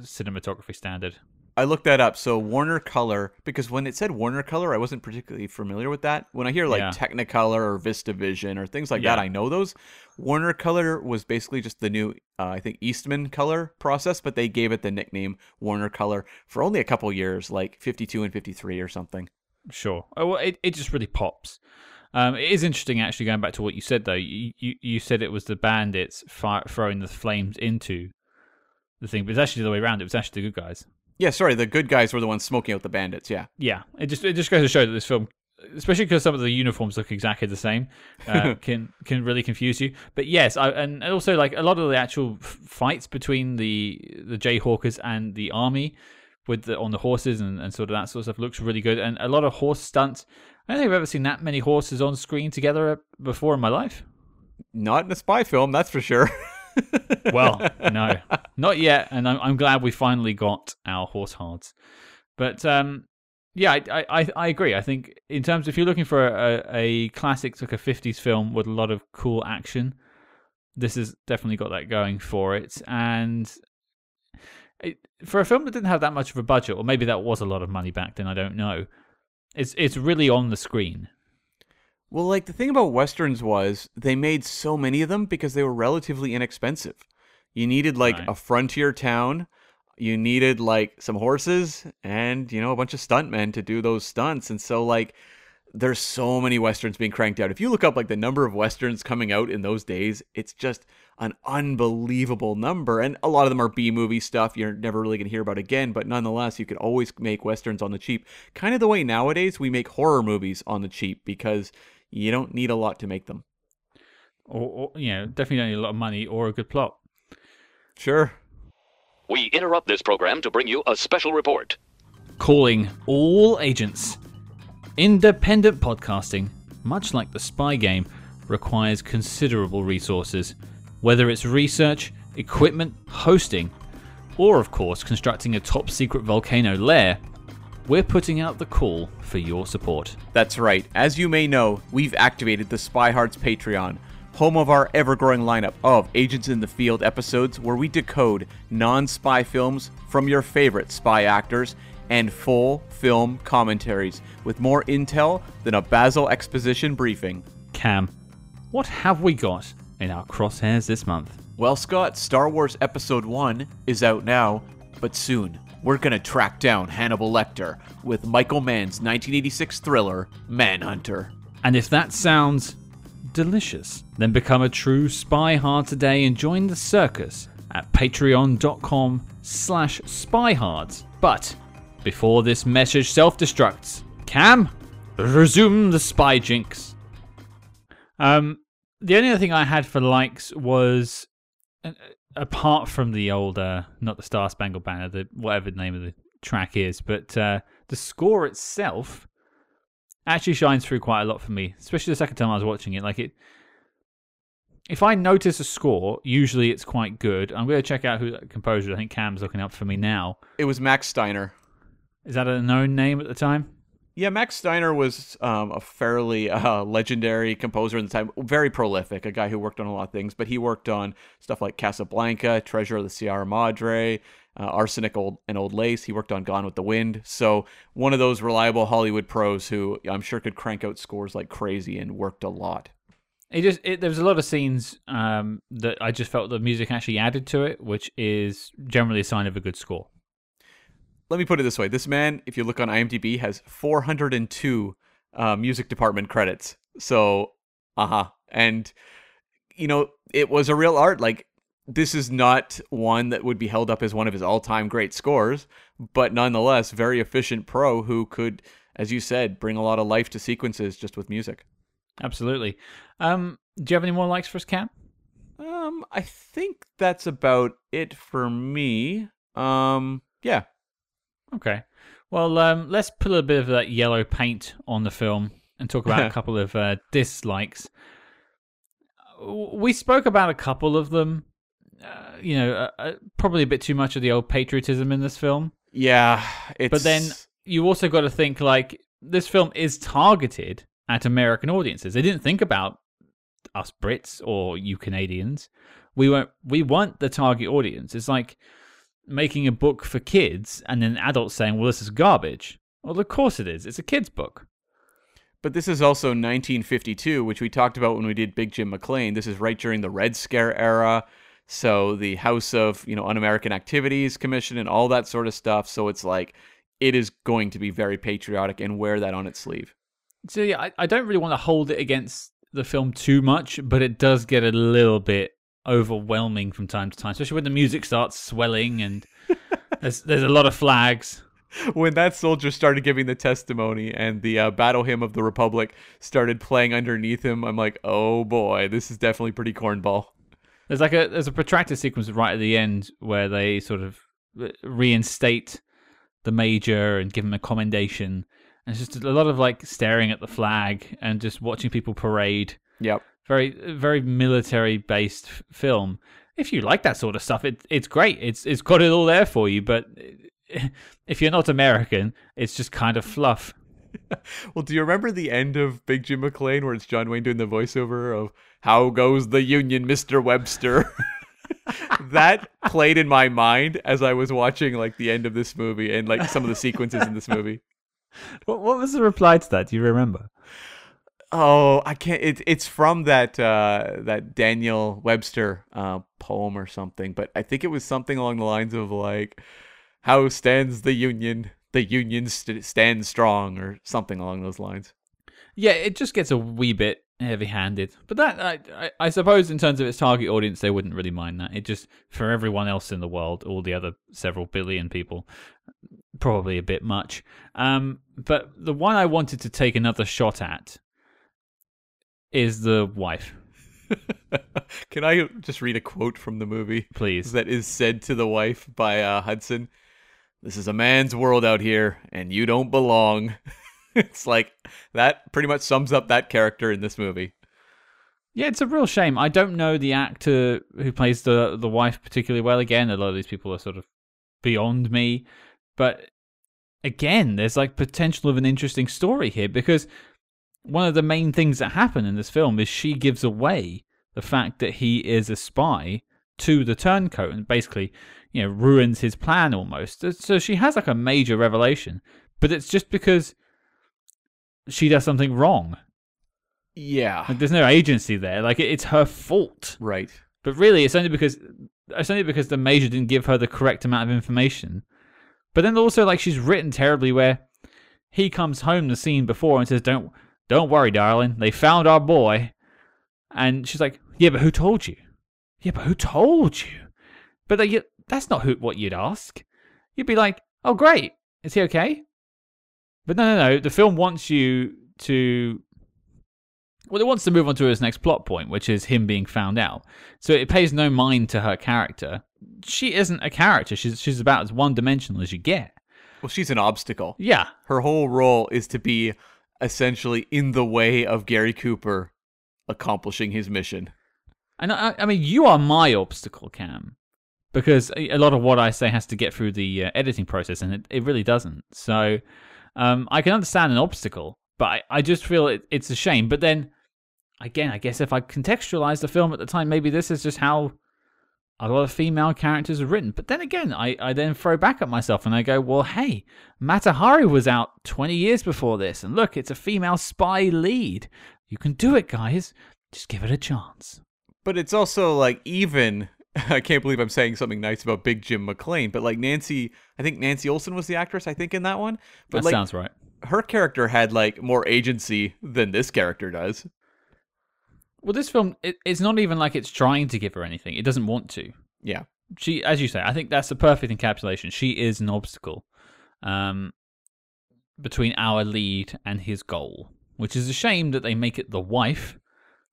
[0.00, 1.16] cinematography standard.
[1.58, 2.16] I looked that up.
[2.16, 6.26] So Warner Color, because when it said Warner Color, I wasn't particularly familiar with that.
[6.30, 6.90] When I hear like yeah.
[6.90, 9.16] Technicolor or VistaVision or things like yeah.
[9.16, 9.74] that, I know those.
[10.16, 14.46] Warner Color was basically just the new, uh, I think, Eastman color process, but they
[14.46, 18.80] gave it the nickname Warner Color for only a couple years, like 52 and 53
[18.80, 19.28] or something.
[19.70, 20.06] Sure.
[20.16, 21.60] Oh, well, it, it just really pops.
[22.14, 24.14] Um, it is interesting, actually, going back to what you said, though.
[24.14, 28.10] You, you, you said it was the bandits fire, throwing the flames into
[29.00, 30.00] the thing, but it's actually the way around.
[30.00, 30.86] It was actually the good guys.
[31.18, 33.28] Yeah, sorry, the good guys were the ones smoking out the bandits.
[33.28, 33.82] Yeah, yeah.
[33.98, 35.28] It just it just goes to show that this film,
[35.76, 37.88] especially because some of the uniforms look exactly the same,
[38.28, 39.94] uh, can can really confuse you.
[40.14, 44.38] But yes, I, and also like a lot of the actual fights between the the
[44.38, 45.96] Jayhawkers and the army
[46.48, 48.80] with the on the horses and, and sort of that sort of stuff looks really
[48.80, 50.26] good, and a lot of horse stunts.
[50.68, 53.68] I don't think I've ever seen that many horses on screen together before in my
[53.68, 54.02] life.
[54.74, 56.30] Not in a spy film, that's for sure.
[57.32, 58.16] well, no,
[58.56, 61.74] not yet, and I'm, I'm glad we finally got our horse hards.
[62.36, 63.04] But um,
[63.54, 64.74] yeah, I, I I agree.
[64.74, 68.54] I think in terms, if you're looking for a, a classic like a '50s film
[68.54, 69.94] with a lot of cool action,
[70.76, 72.80] this has definitely got that going for it.
[72.86, 73.52] And
[74.82, 77.22] it, for a film that didn't have that much of a budget, or maybe that
[77.22, 78.86] was a lot of money back then, I don't know.
[79.54, 81.08] It's it's really on the screen.
[82.10, 85.62] Well, like the thing about westerns was they made so many of them because they
[85.62, 86.96] were relatively inexpensive.
[87.54, 88.28] You needed like Right.
[88.28, 89.46] a frontier town,
[89.96, 94.04] you needed like some horses and, you know, a bunch of stuntmen to do those
[94.04, 94.48] stunts.
[94.48, 95.14] And so like
[95.74, 97.50] there's so many westerns being cranked out.
[97.50, 100.52] If you look up like the number of westerns coming out in those days, it's
[100.52, 100.86] just
[101.18, 103.00] an unbelievable number.
[103.00, 105.42] And a lot of them are B movie stuff you're never really going to hear
[105.42, 108.26] about again, but nonetheless, you could always make westerns on the cheap.
[108.54, 111.70] Kind of the way nowadays we make horror movies on the cheap because
[112.10, 113.44] you don't need a lot to make them.
[114.46, 116.96] Or, or you know, definitely don't need a lot of money or a good plot.
[117.98, 118.32] Sure.
[119.28, 121.76] We interrupt this program to bring you a special report.
[122.38, 124.16] calling all agents.
[124.98, 126.48] Independent podcasting,
[126.82, 128.04] much like the spy game,
[128.48, 130.56] requires considerable resources,
[131.02, 133.70] whether it's research, equipment, hosting,
[134.38, 137.16] or of course constructing a top secret volcano lair.
[137.86, 140.16] We're putting out the call for your support.
[140.32, 140.84] That's right.
[140.96, 143.98] As you may know, we've activated the Spy Hards Patreon,
[144.34, 148.48] home of our ever growing lineup of Agents in the Field episodes where we decode
[148.68, 151.76] non spy films from your favorite spy actors
[152.10, 157.42] and full film commentaries with more intel than a Basil exposition briefing.
[157.72, 158.10] Cam,
[158.70, 161.30] what have we got in our crosshairs this month?
[161.56, 164.62] Well, Scott, Star Wars Episode 1 is out now,
[165.00, 171.32] but soon we're gonna track down Hannibal Lecter with Michael Mann's 1986 thriller, Manhunter.
[171.64, 172.76] And if that sounds
[173.32, 180.00] delicious, then become a true spy hard today and join the circus at patreon.com slash
[180.02, 181.04] spyhards.
[181.20, 181.54] But
[182.02, 184.68] before this message self-destructs, Cam,
[185.18, 186.94] resume the spy jinx.
[188.18, 188.58] Um,
[189.00, 191.26] the only other thing I had for likes was,
[191.84, 191.92] uh,
[192.36, 196.02] apart from the old, uh, not the Star Spangled Banner, the whatever the name of
[196.02, 199.26] the track is, but uh, the score itself
[200.26, 202.94] actually shines through quite a lot for me, especially the second time I was watching
[202.94, 203.02] it.
[203.02, 203.32] Like it,
[204.90, 207.52] if I notice a score, usually it's quite good.
[207.52, 208.92] I'm going to check out who that composer.
[208.92, 210.38] I think Cam's looking up for me now.
[210.58, 211.52] It was Max Steiner.
[212.24, 213.68] Is that a known name at the time?
[214.18, 219.24] Yeah, Max Steiner was um, a fairly uh, legendary composer in the time, very prolific,
[219.24, 221.76] a guy who worked on a lot of things, but he worked on stuff like
[221.76, 224.20] Casablanca, Treasure of the Sierra Madre,
[224.58, 226.02] uh, Arsenic Old and Old Lace.
[226.02, 227.20] He worked on Gone with the Wind.
[227.24, 231.48] So one of those reliable Hollywood pros who I'm sure could crank out scores like
[231.48, 232.88] crazy and worked a lot.
[233.50, 236.58] It just it, there was a lot of scenes um, that I just felt the
[236.58, 240.08] music actually added to it, which is generally a sign of a good score.
[241.30, 244.96] Let me put it this way: this man, if you look on IMDb, has 402
[245.34, 246.76] uh, music department credits.
[246.98, 247.52] So,
[247.96, 248.92] uh huh, and
[249.74, 251.20] you know, it was a real art.
[251.20, 251.46] Like
[251.86, 255.14] this is not one that would be held up as one of his all-time great
[255.14, 255.66] scores,
[256.12, 258.60] but nonetheless, very efficient pro who could,
[258.96, 261.64] as you said, bring a lot of life to sequences just with music.
[262.22, 262.76] Absolutely.
[263.20, 264.90] Um, do you have any more likes for us, Cam?
[265.58, 269.28] Um, I think that's about it for me.
[269.54, 270.64] Um, yeah.
[271.54, 271.82] Okay.
[272.30, 276.04] Well, um, let's put a bit of that yellow paint on the film and talk
[276.06, 277.88] about a couple of uh, dislikes.
[279.40, 281.44] We spoke about a couple of them.
[282.02, 285.20] Uh, you know, uh, uh, probably a bit too much of the old patriotism in
[285.20, 285.72] this film.
[285.92, 286.44] Yeah,
[286.78, 287.22] it's But then
[287.64, 292.14] you also got to think like this film is targeted at American audiences.
[292.14, 292.98] They didn't think about
[293.74, 295.68] us Brits or you Canadians.
[296.14, 296.50] We weren't.
[296.64, 298.14] We weren't the target audience.
[298.14, 298.56] It's like
[299.28, 303.28] making a book for kids and then adults saying, "Well, this is garbage." Well, of
[303.28, 303.86] course it is.
[303.86, 304.66] It's a kids' book.
[305.62, 309.34] But this is also 1952, which we talked about when we did Big Jim McLean.
[309.34, 311.24] This is right during the Red Scare era.
[311.66, 315.88] So the House of, you know, Un-American Activities Commission and all that sort of stuff.
[315.88, 316.54] So it's like
[317.00, 319.94] it is going to be very patriotic and wear that on its sleeve.
[320.48, 323.80] So yeah, I, I don't really want to hold it against the film too much,
[323.82, 327.70] but it does get a little bit overwhelming from time to time, especially when the
[327.70, 329.26] music starts swelling and
[330.00, 331.42] there's there's a lot of flags.
[331.92, 335.92] When that soldier started giving the testimony and the uh, battle hymn of the Republic
[336.18, 340.26] started playing underneath him, I'm like, oh boy, this is definitely pretty cornball.
[340.88, 344.18] There's like a there's a protracted sequence right at the end where they sort of
[344.82, 345.80] reinstate
[346.44, 348.46] the major and give him a commendation.
[348.86, 352.14] And it's just a lot of like staring at the flag and just watching people
[352.14, 352.78] parade.
[353.00, 353.22] Yep.
[353.48, 356.18] Very very military based film.
[356.56, 358.38] If you like that sort of stuff, it it's great.
[358.40, 359.82] It's it's got it all there for you.
[359.82, 360.06] But
[361.26, 363.72] if you're not American, it's just kind of fluff.
[364.74, 367.56] well, do you remember the end of Big Jim McLean where it's John Wayne doing
[367.56, 371.10] the voiceover of "How goes the Union, Mister Webster"?
[372.20, 376.14] that played in my mind as I was watching like the end of this movie
[376.14, 377.80] and like some of the sequences in this movie.
[378.66, 379.88] What, what was the reply to that?
[379.88, 380.50] Do you remember?
[381.50, 382.42] Oh, I can't.
[382.42, 387.84] It, it's from that uh, that Daniel Webster uh, poem or something, but I think
[387.84, 389.62] it was something along the lines of like,
[390.22, 391.70] "How stands the Union?
[391.92, 395.14] The Union st- stands strong," or something along those lines.
[395.74, 399.78] Yeah, it just gets a wee bit heavy-handed, but that I, I, I suppose in
[399.78, 401.74] terms of its target audience, they wouldn't really mind that.
[401.74, 405.48] It just for everyone else in the world, all the other several billion people,
[406.40, 407.42] probably a bit much.
[407.74, 410.98] Um, but the one I wanted to take another shot at
[412.52, 413.54] is the wife,
[415.10, 417.52] Can I just read a quote from the movie please.
[417.52, 419.88] that is said to the wife by uh, Hudson?
[420.62, 423.54] This is a man's world out here, and you don't belong.
[424.14, 424.72] it's like
[425.14, 427.52] that pretty much sums up that character in this movie.
[428.54, 429.38] Yeah, it's a real shame.
[429.38, 432.80] I don't know the actor who plays the the wife particularly well.
[432.80, 434.04] Again, a lot of these people are sort of
[434.62, 435.46] beyond me,
[435.96, 436.30] but
[437.04, 440.08] again, there's like potential of an interesting story here because
[440.88, 444.42] one of the main things that happen in this film is she gives away the
[444.42, 446.22] fact that he is a spy
[446.58, 448.12] to the turncoat and basically,
[448.52, 450.24] you know, ruins his plan almost.
[450.42, 452.20] So she has like a major revelation,
[452.60, 453.54] but it's just because
[454.88, 455.96] she does something wrong.
[456.94, 457.44] Yeah.
[457.48, 458.62] Like there's no agency there.
[458.62, 459.96] Like it's her fault.
[460.00, 460.30] Right.
[460.64, 461.58] But really, it's only because
[462.10, 465.02] it's only because the major didn't give her the correct amount of information.
[465.74, 467.60] But then also, like she's written terribly, where
[468.30, 470.32] he comes home the scene before and says, "Don't,
[470.68, 471.56] don't worry, darling.
[471.58, 472.72] They found our boy."
[473.50, 475.16] And she's like, "Yeah, but who told you?
[475.80, 477.08] Yeah, but who told you?"
[477.66, 479.62] But you- that's not who, what you'd ask.
[480.14, 481.32] You'd be like, "Oh, great.
[481.62, 482.22] Is he okay?"
[483.26, 483.78] But no, no, no.
[483.78, 485.82] The film wants you to
[487.10, 489.46] well, it wants to move on to its next plot point, which is him being
[489.46, 490.04] found out.
[490.40, 492.42] So it pays no mind to her character.
[492.84, 493.96] She isn't a character.
[493.96, 495.92] She's she's about as one dimensional as you get.
[496.42, 497.34] Well, she's an obstacle.
[497.38, 499.32] Yeah, Her whole role is to be
[499.80, 502.32] essentially in the way of Gary Cooper
[502.88, 504.10] accomplishing his mission.
[504.78, 507.16] and I, I mean, you are my obstacle, Cam,
[507.72, 510.82] because a lot of what I say has to get through the uh, editing process,
[510.82, 511.84] and it, it really doesn't.
[511.92, 512.38] So
[512.96, 516.48] um, I can understand an obstacle, but I, I just feel it, it's a shame.
[516.48, 516.90] But then
[517.60, 520.58] again, I guess if I contextualize the film at the time, maybe this is just
[520.58, 520.92] how
[521.80, 523.30] a lot of female characters are written.
[523.30, 526.44] But then again, I, I then throw back at myself and I go, well, hey,
[526.80, 531.28] Mata Hari was out 20 years before this, and look, it's a female spy lead.
[531.68, 532.72] You can do it, guys.
[533.12, 534.20] Just give it a chance.
[534.64, 536.28] But it's also like even
[536.68, 540.22] I can't believe I'm saying something nice about Big Jim McLean, but like Nancy, I
[540.22, 542.18] think Nancy Olsen was the actress, I think in that one.
[542.50, 543.10] But that like sounds right.
[543.44, 546.86] her character had like more agency than this character does.
[548.22, 550.94] Well, this film, it, it's not even like it's trying to give her anything.
[550.94, 551.72] It doesn't want to.
[552.02, 552.24] Yeah.
[552.58, 554.72] She, as you say, I think that's the perfect encapsulation.
[554.72, 555.84] She is an obstacle
[556.42, 556.92] um,
[558.00, 561.80] between our lead and his goal, which is a shame that they make it the
[561.80, 562.38] wife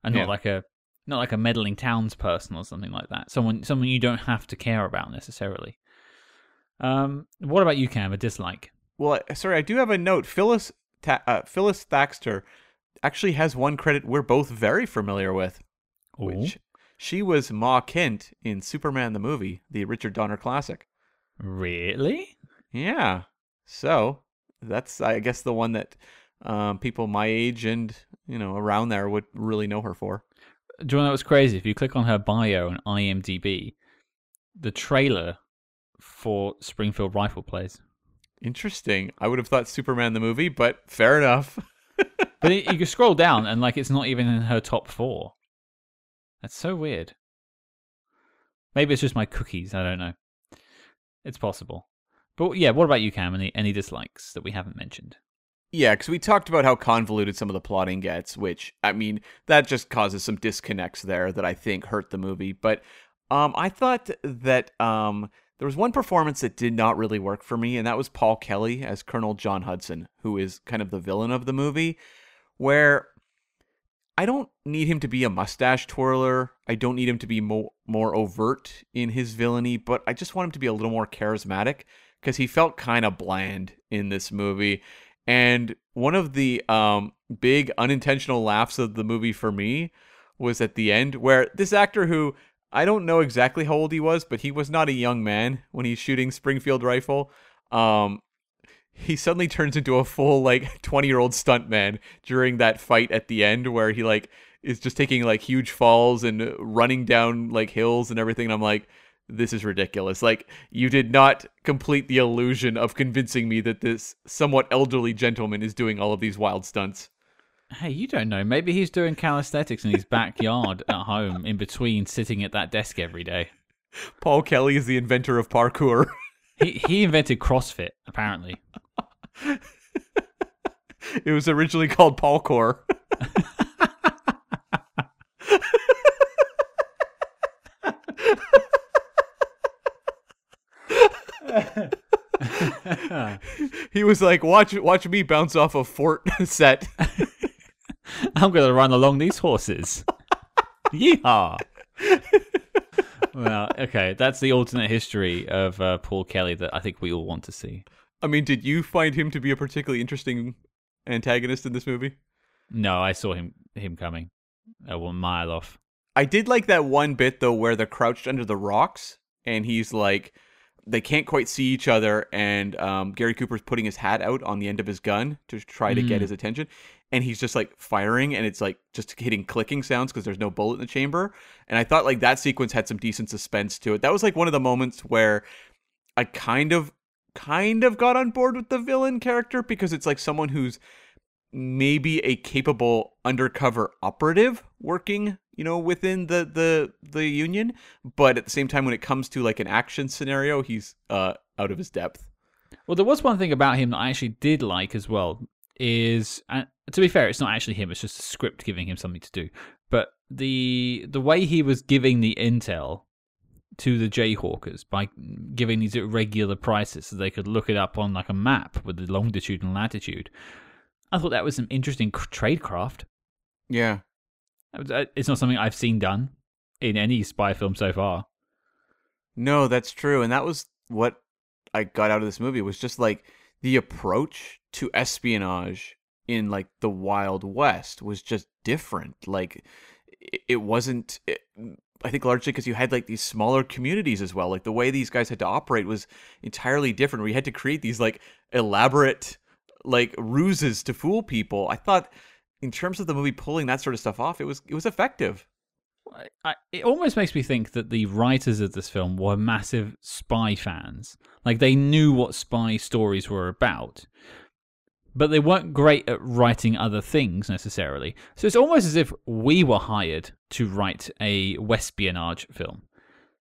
[0.04, 0.22] and Yeah.
[0.22, 0.64] not like a
[1.08, 3.30] not like a meddling townsperson or something like that.
[3.30, 5.78] Someone, someone you don't have to care about necessarily.
[6.80, 8.12] Um, what about you, Cam?
[8.12, 8.72] A dislike?
[8.98, 10.26] Well, sorry, I do have a note.
[10.26, 10.72] Phyllis
[11.04, 12.42] Ta- uh, Phyllis Thaxter
[13.06, 15.62] actually has one credit we're both very familiar with,
[16.18, 16.58] which
[16.98, 20.88] she was Ma Kent in Superman the movie, the Richard Donner classic.
[21.38, 22.38] really?
[22.72, 23.24] Yeah.
[23.66, 24.22] So
[24.62, 25.96] that's I guess the one that
[26.42, 27.96] um, people my age and
[28.28, 30.24] you know around there would really know her for.
[30.84, 31.58] Do you know that was crazy?
[31.58, 33.76] If you click on her bio on IMDb,
[34.60, 35.38] the trailer
[36.02, 37.80] for Springfield Rifle plays.
[38.42, 39.12] Interesting.
[39.20, 41.58] I would have thought Superman the movie, but fair enough.
[42.46, 45.34] But it, you can scroll down and like it's not even in her top four.
[46.44, 47.16] That's so weird.
[48.76, 49.74] Maybe it's just my cookies.
[49.74, 50.14] I don't know.
[51.24, 51.88] It's possible.
[52.38, 53.34] But yeah, what about you, Cam?
[53.34, 55.18] Any any dislikes that we haven't mentioned?
[55.72, 59.22] Yeah, because we talked about how convoluted some of the plotting gets, which I mean
[59.48, 62.52] that just causes some disconnects there that I think hurt the movie.
[62.52, 62.84] But
[63.32, 67.58] um, I thought that um, there was one performance that did not really work for
[67.58, 71.00] me, and that was Paul Kelly as Colonel John Hudson, who is kind of the
[71.00, 71.98] villain of the movie,
[72.58, 73.08] where
[74.18, 76.52] I don't need him to be a mustache twirler.
[76.68, 80.36] I don't need him to be more more overt in his villainy, but I just
[80.36, 81.82] want him to be a little more charismatic
[82.22, 84.82] because he felt kind of bland in this movie.
[85.28, 89.92] And one of the um, big unintentional laughs of the movie for me
[90.38, 92.36] was at the end, where this actor who
[92.72, 95.64] I don't know exactly how old he was, but he was not a young man
[95.72, 97.32] when he's shooting Springfield Rifle.
[97.72, 98.22] Um,
[98.96, 103.28] he suddenly turns into a full like 20 year old stuntman during that fight at
[103.28, 104.30] the end where he like
[104.64, 108.62] is just taking like huge falls and running down like hills and everything and i'm
[108.62, 108.88] like
[109.28, 114.16] this is ridiculous like you did not complete the illusion of convincing me that this
[114.26, 117.10] somewhat elderly gentleman is doing all of these wild stunts
[117.80, 118.44] Hey, you don't know.
[118.44, 123.00] Maybe he's doing calisthenics in his backyard at home, in between sitting at that desk
[123.00, 123.50] every day.
[124.22, 126.06] paul kelly is the inventor of parkour
[126.58, 128.56] He he invented CrossFit, apparently.
[131.26, 132.84] It was originally called Paul Core.
[143.92, 146.88] he was like watch watch me bounce off a fort set
[148.36, 150.04] I'm to run along these horses.
[150.94, 151.58] Yeehaw!
[153.34, 157.26] well, okay, that's the alternate history of uh, Paul Kelly that I think we all
[157.26, 157.84] want to see.
[158.22, 160.56] I mean, did you find him to be a particularly interesting
[161.08, 162.14] antagonist in this movie?
[162.72, 164.30] No, I saw him him coming
[164.88, 165.78] a one mile off.
[166.16, 169.94] I did like that one bit though where they're crouched under the rocks and he's
[169.94, 170.34] like
[170.88, 174.60] they can't quite see each other and um, Gary Cooper's putting his hat out on
[174.60, 176.22] the end of his gun to try to get Mm.
[176.22, 176.68] his attention
[177.12, 180.50] and he's just like firing and it's like just hitting clicking sounds because there's no
[180.50, 181.34] bullet in the chamber
[181.68, 184.02] and I thought like that sequence had some decent suspense to it.
[184.02, 185.44] That was like one of the moments where
[186.18, 186.92] I kind of
[187.36, 190.80] kind of got on board with the villain character because it's like someone who's
[191.54, 197.72] maybe a capable undercover operative working you know within the the the union
[198.16, 201.34] but at the same time when it comes to like an action scenario he's uh
[201.58, 202.26] out of his depth
[202.88, 205.42] Well, there was one thing about him that I actually did like as well.
[205.80, 208.98] Is uh, to be fair, it's not actually him; it's just a script giving him
[208.98, 209.50] something to do.
[209.90, 213.04] But the the way he was giving the intel
[213.80, 215.10] to the Jayhawkers by
[215.54, 218.98] giving these irregular prices so they could look it up on like a map with
[218.98, 220.30] the longitude and latitude,
[221.12, 223.04] I thought that was some interesting tradecraft.
[223.70, 224.00] yeah
[224.74, 226.30] That was- uh, It's not something I've seen done
[226.82, 228.26] in any spy film so far.
[229.36, 231.16] no that's true and that was what
[231.74, 233.24] i got out of this movie was just like
[233.62, 235.96] the approach to espionage
[236.28, 239.64] in like the wild west was just different like
[240.22, 241.40] it, it wasn't it,
[242.04, 244.50] i think largely because you had like these smaller communities as well.
[244.50, 246.08] Like the way these guys had to operate was
[246.42, 247.24] entirely different.
[247.24, 248.22] We had to create these like
[248.52, 249.38] elaborate
[249.84, 251.68] like ruses to fool people.
[251.70, 252.12] I thought
[252.62, 254.86] in terms of the movie pulling that sort of stuff off it was it was
[254.86, 255.46] effective.
[256.14, 259.96] I, I, it almost makes me think that the writers of this film were massive
[260.02, 261.18] spy fans.
[261.44, 264.06] Like they knew what spy stories were about,
[265.16, 268.16] but they weren't great at writing other things necessarily.
[268.36, 272.84] So it's almost as if we were hired to write a Wespionage film.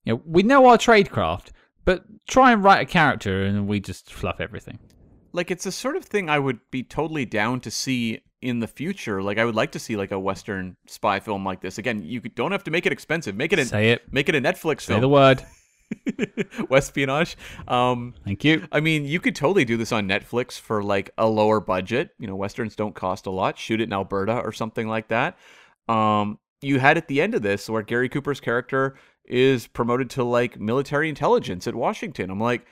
[0.06, 1.50] You know, we know our tradecraft,
[1.84, 4.80] but try and write a character and we just fluff everything.
[5.34, 8.68] like it's the sort of thing I would be totally down to see in the
[8.68, 9.22] future.
[9.22, 11.78] Like I would like to see like a western spy film like this.
[11.78, 13.36] Again, you don't have to make it expensive.
[13.36, 14.12] Make it a Say it.
[14.12, 14.98] make it a Netflix film.
[14.98, 15.44] Say the word.
[16.70, 17.36] Wespionage.
[17.68, 18.68] Um Thank you.
[18.72, 22.12] I mean, you could totally do this on Netflix for like a lower budget.
[22.20, 23.58] You know, westerns don't cost a lot.
[23.58, 25.38] Shoot it in Alberta or something like that.
[25.88, 30.24] Um you had at the end of this where Gary Cooper's character is promoted to
[30.24, 32.30] like military intelligence at Washington.
[32.30, 32.66] I'm like,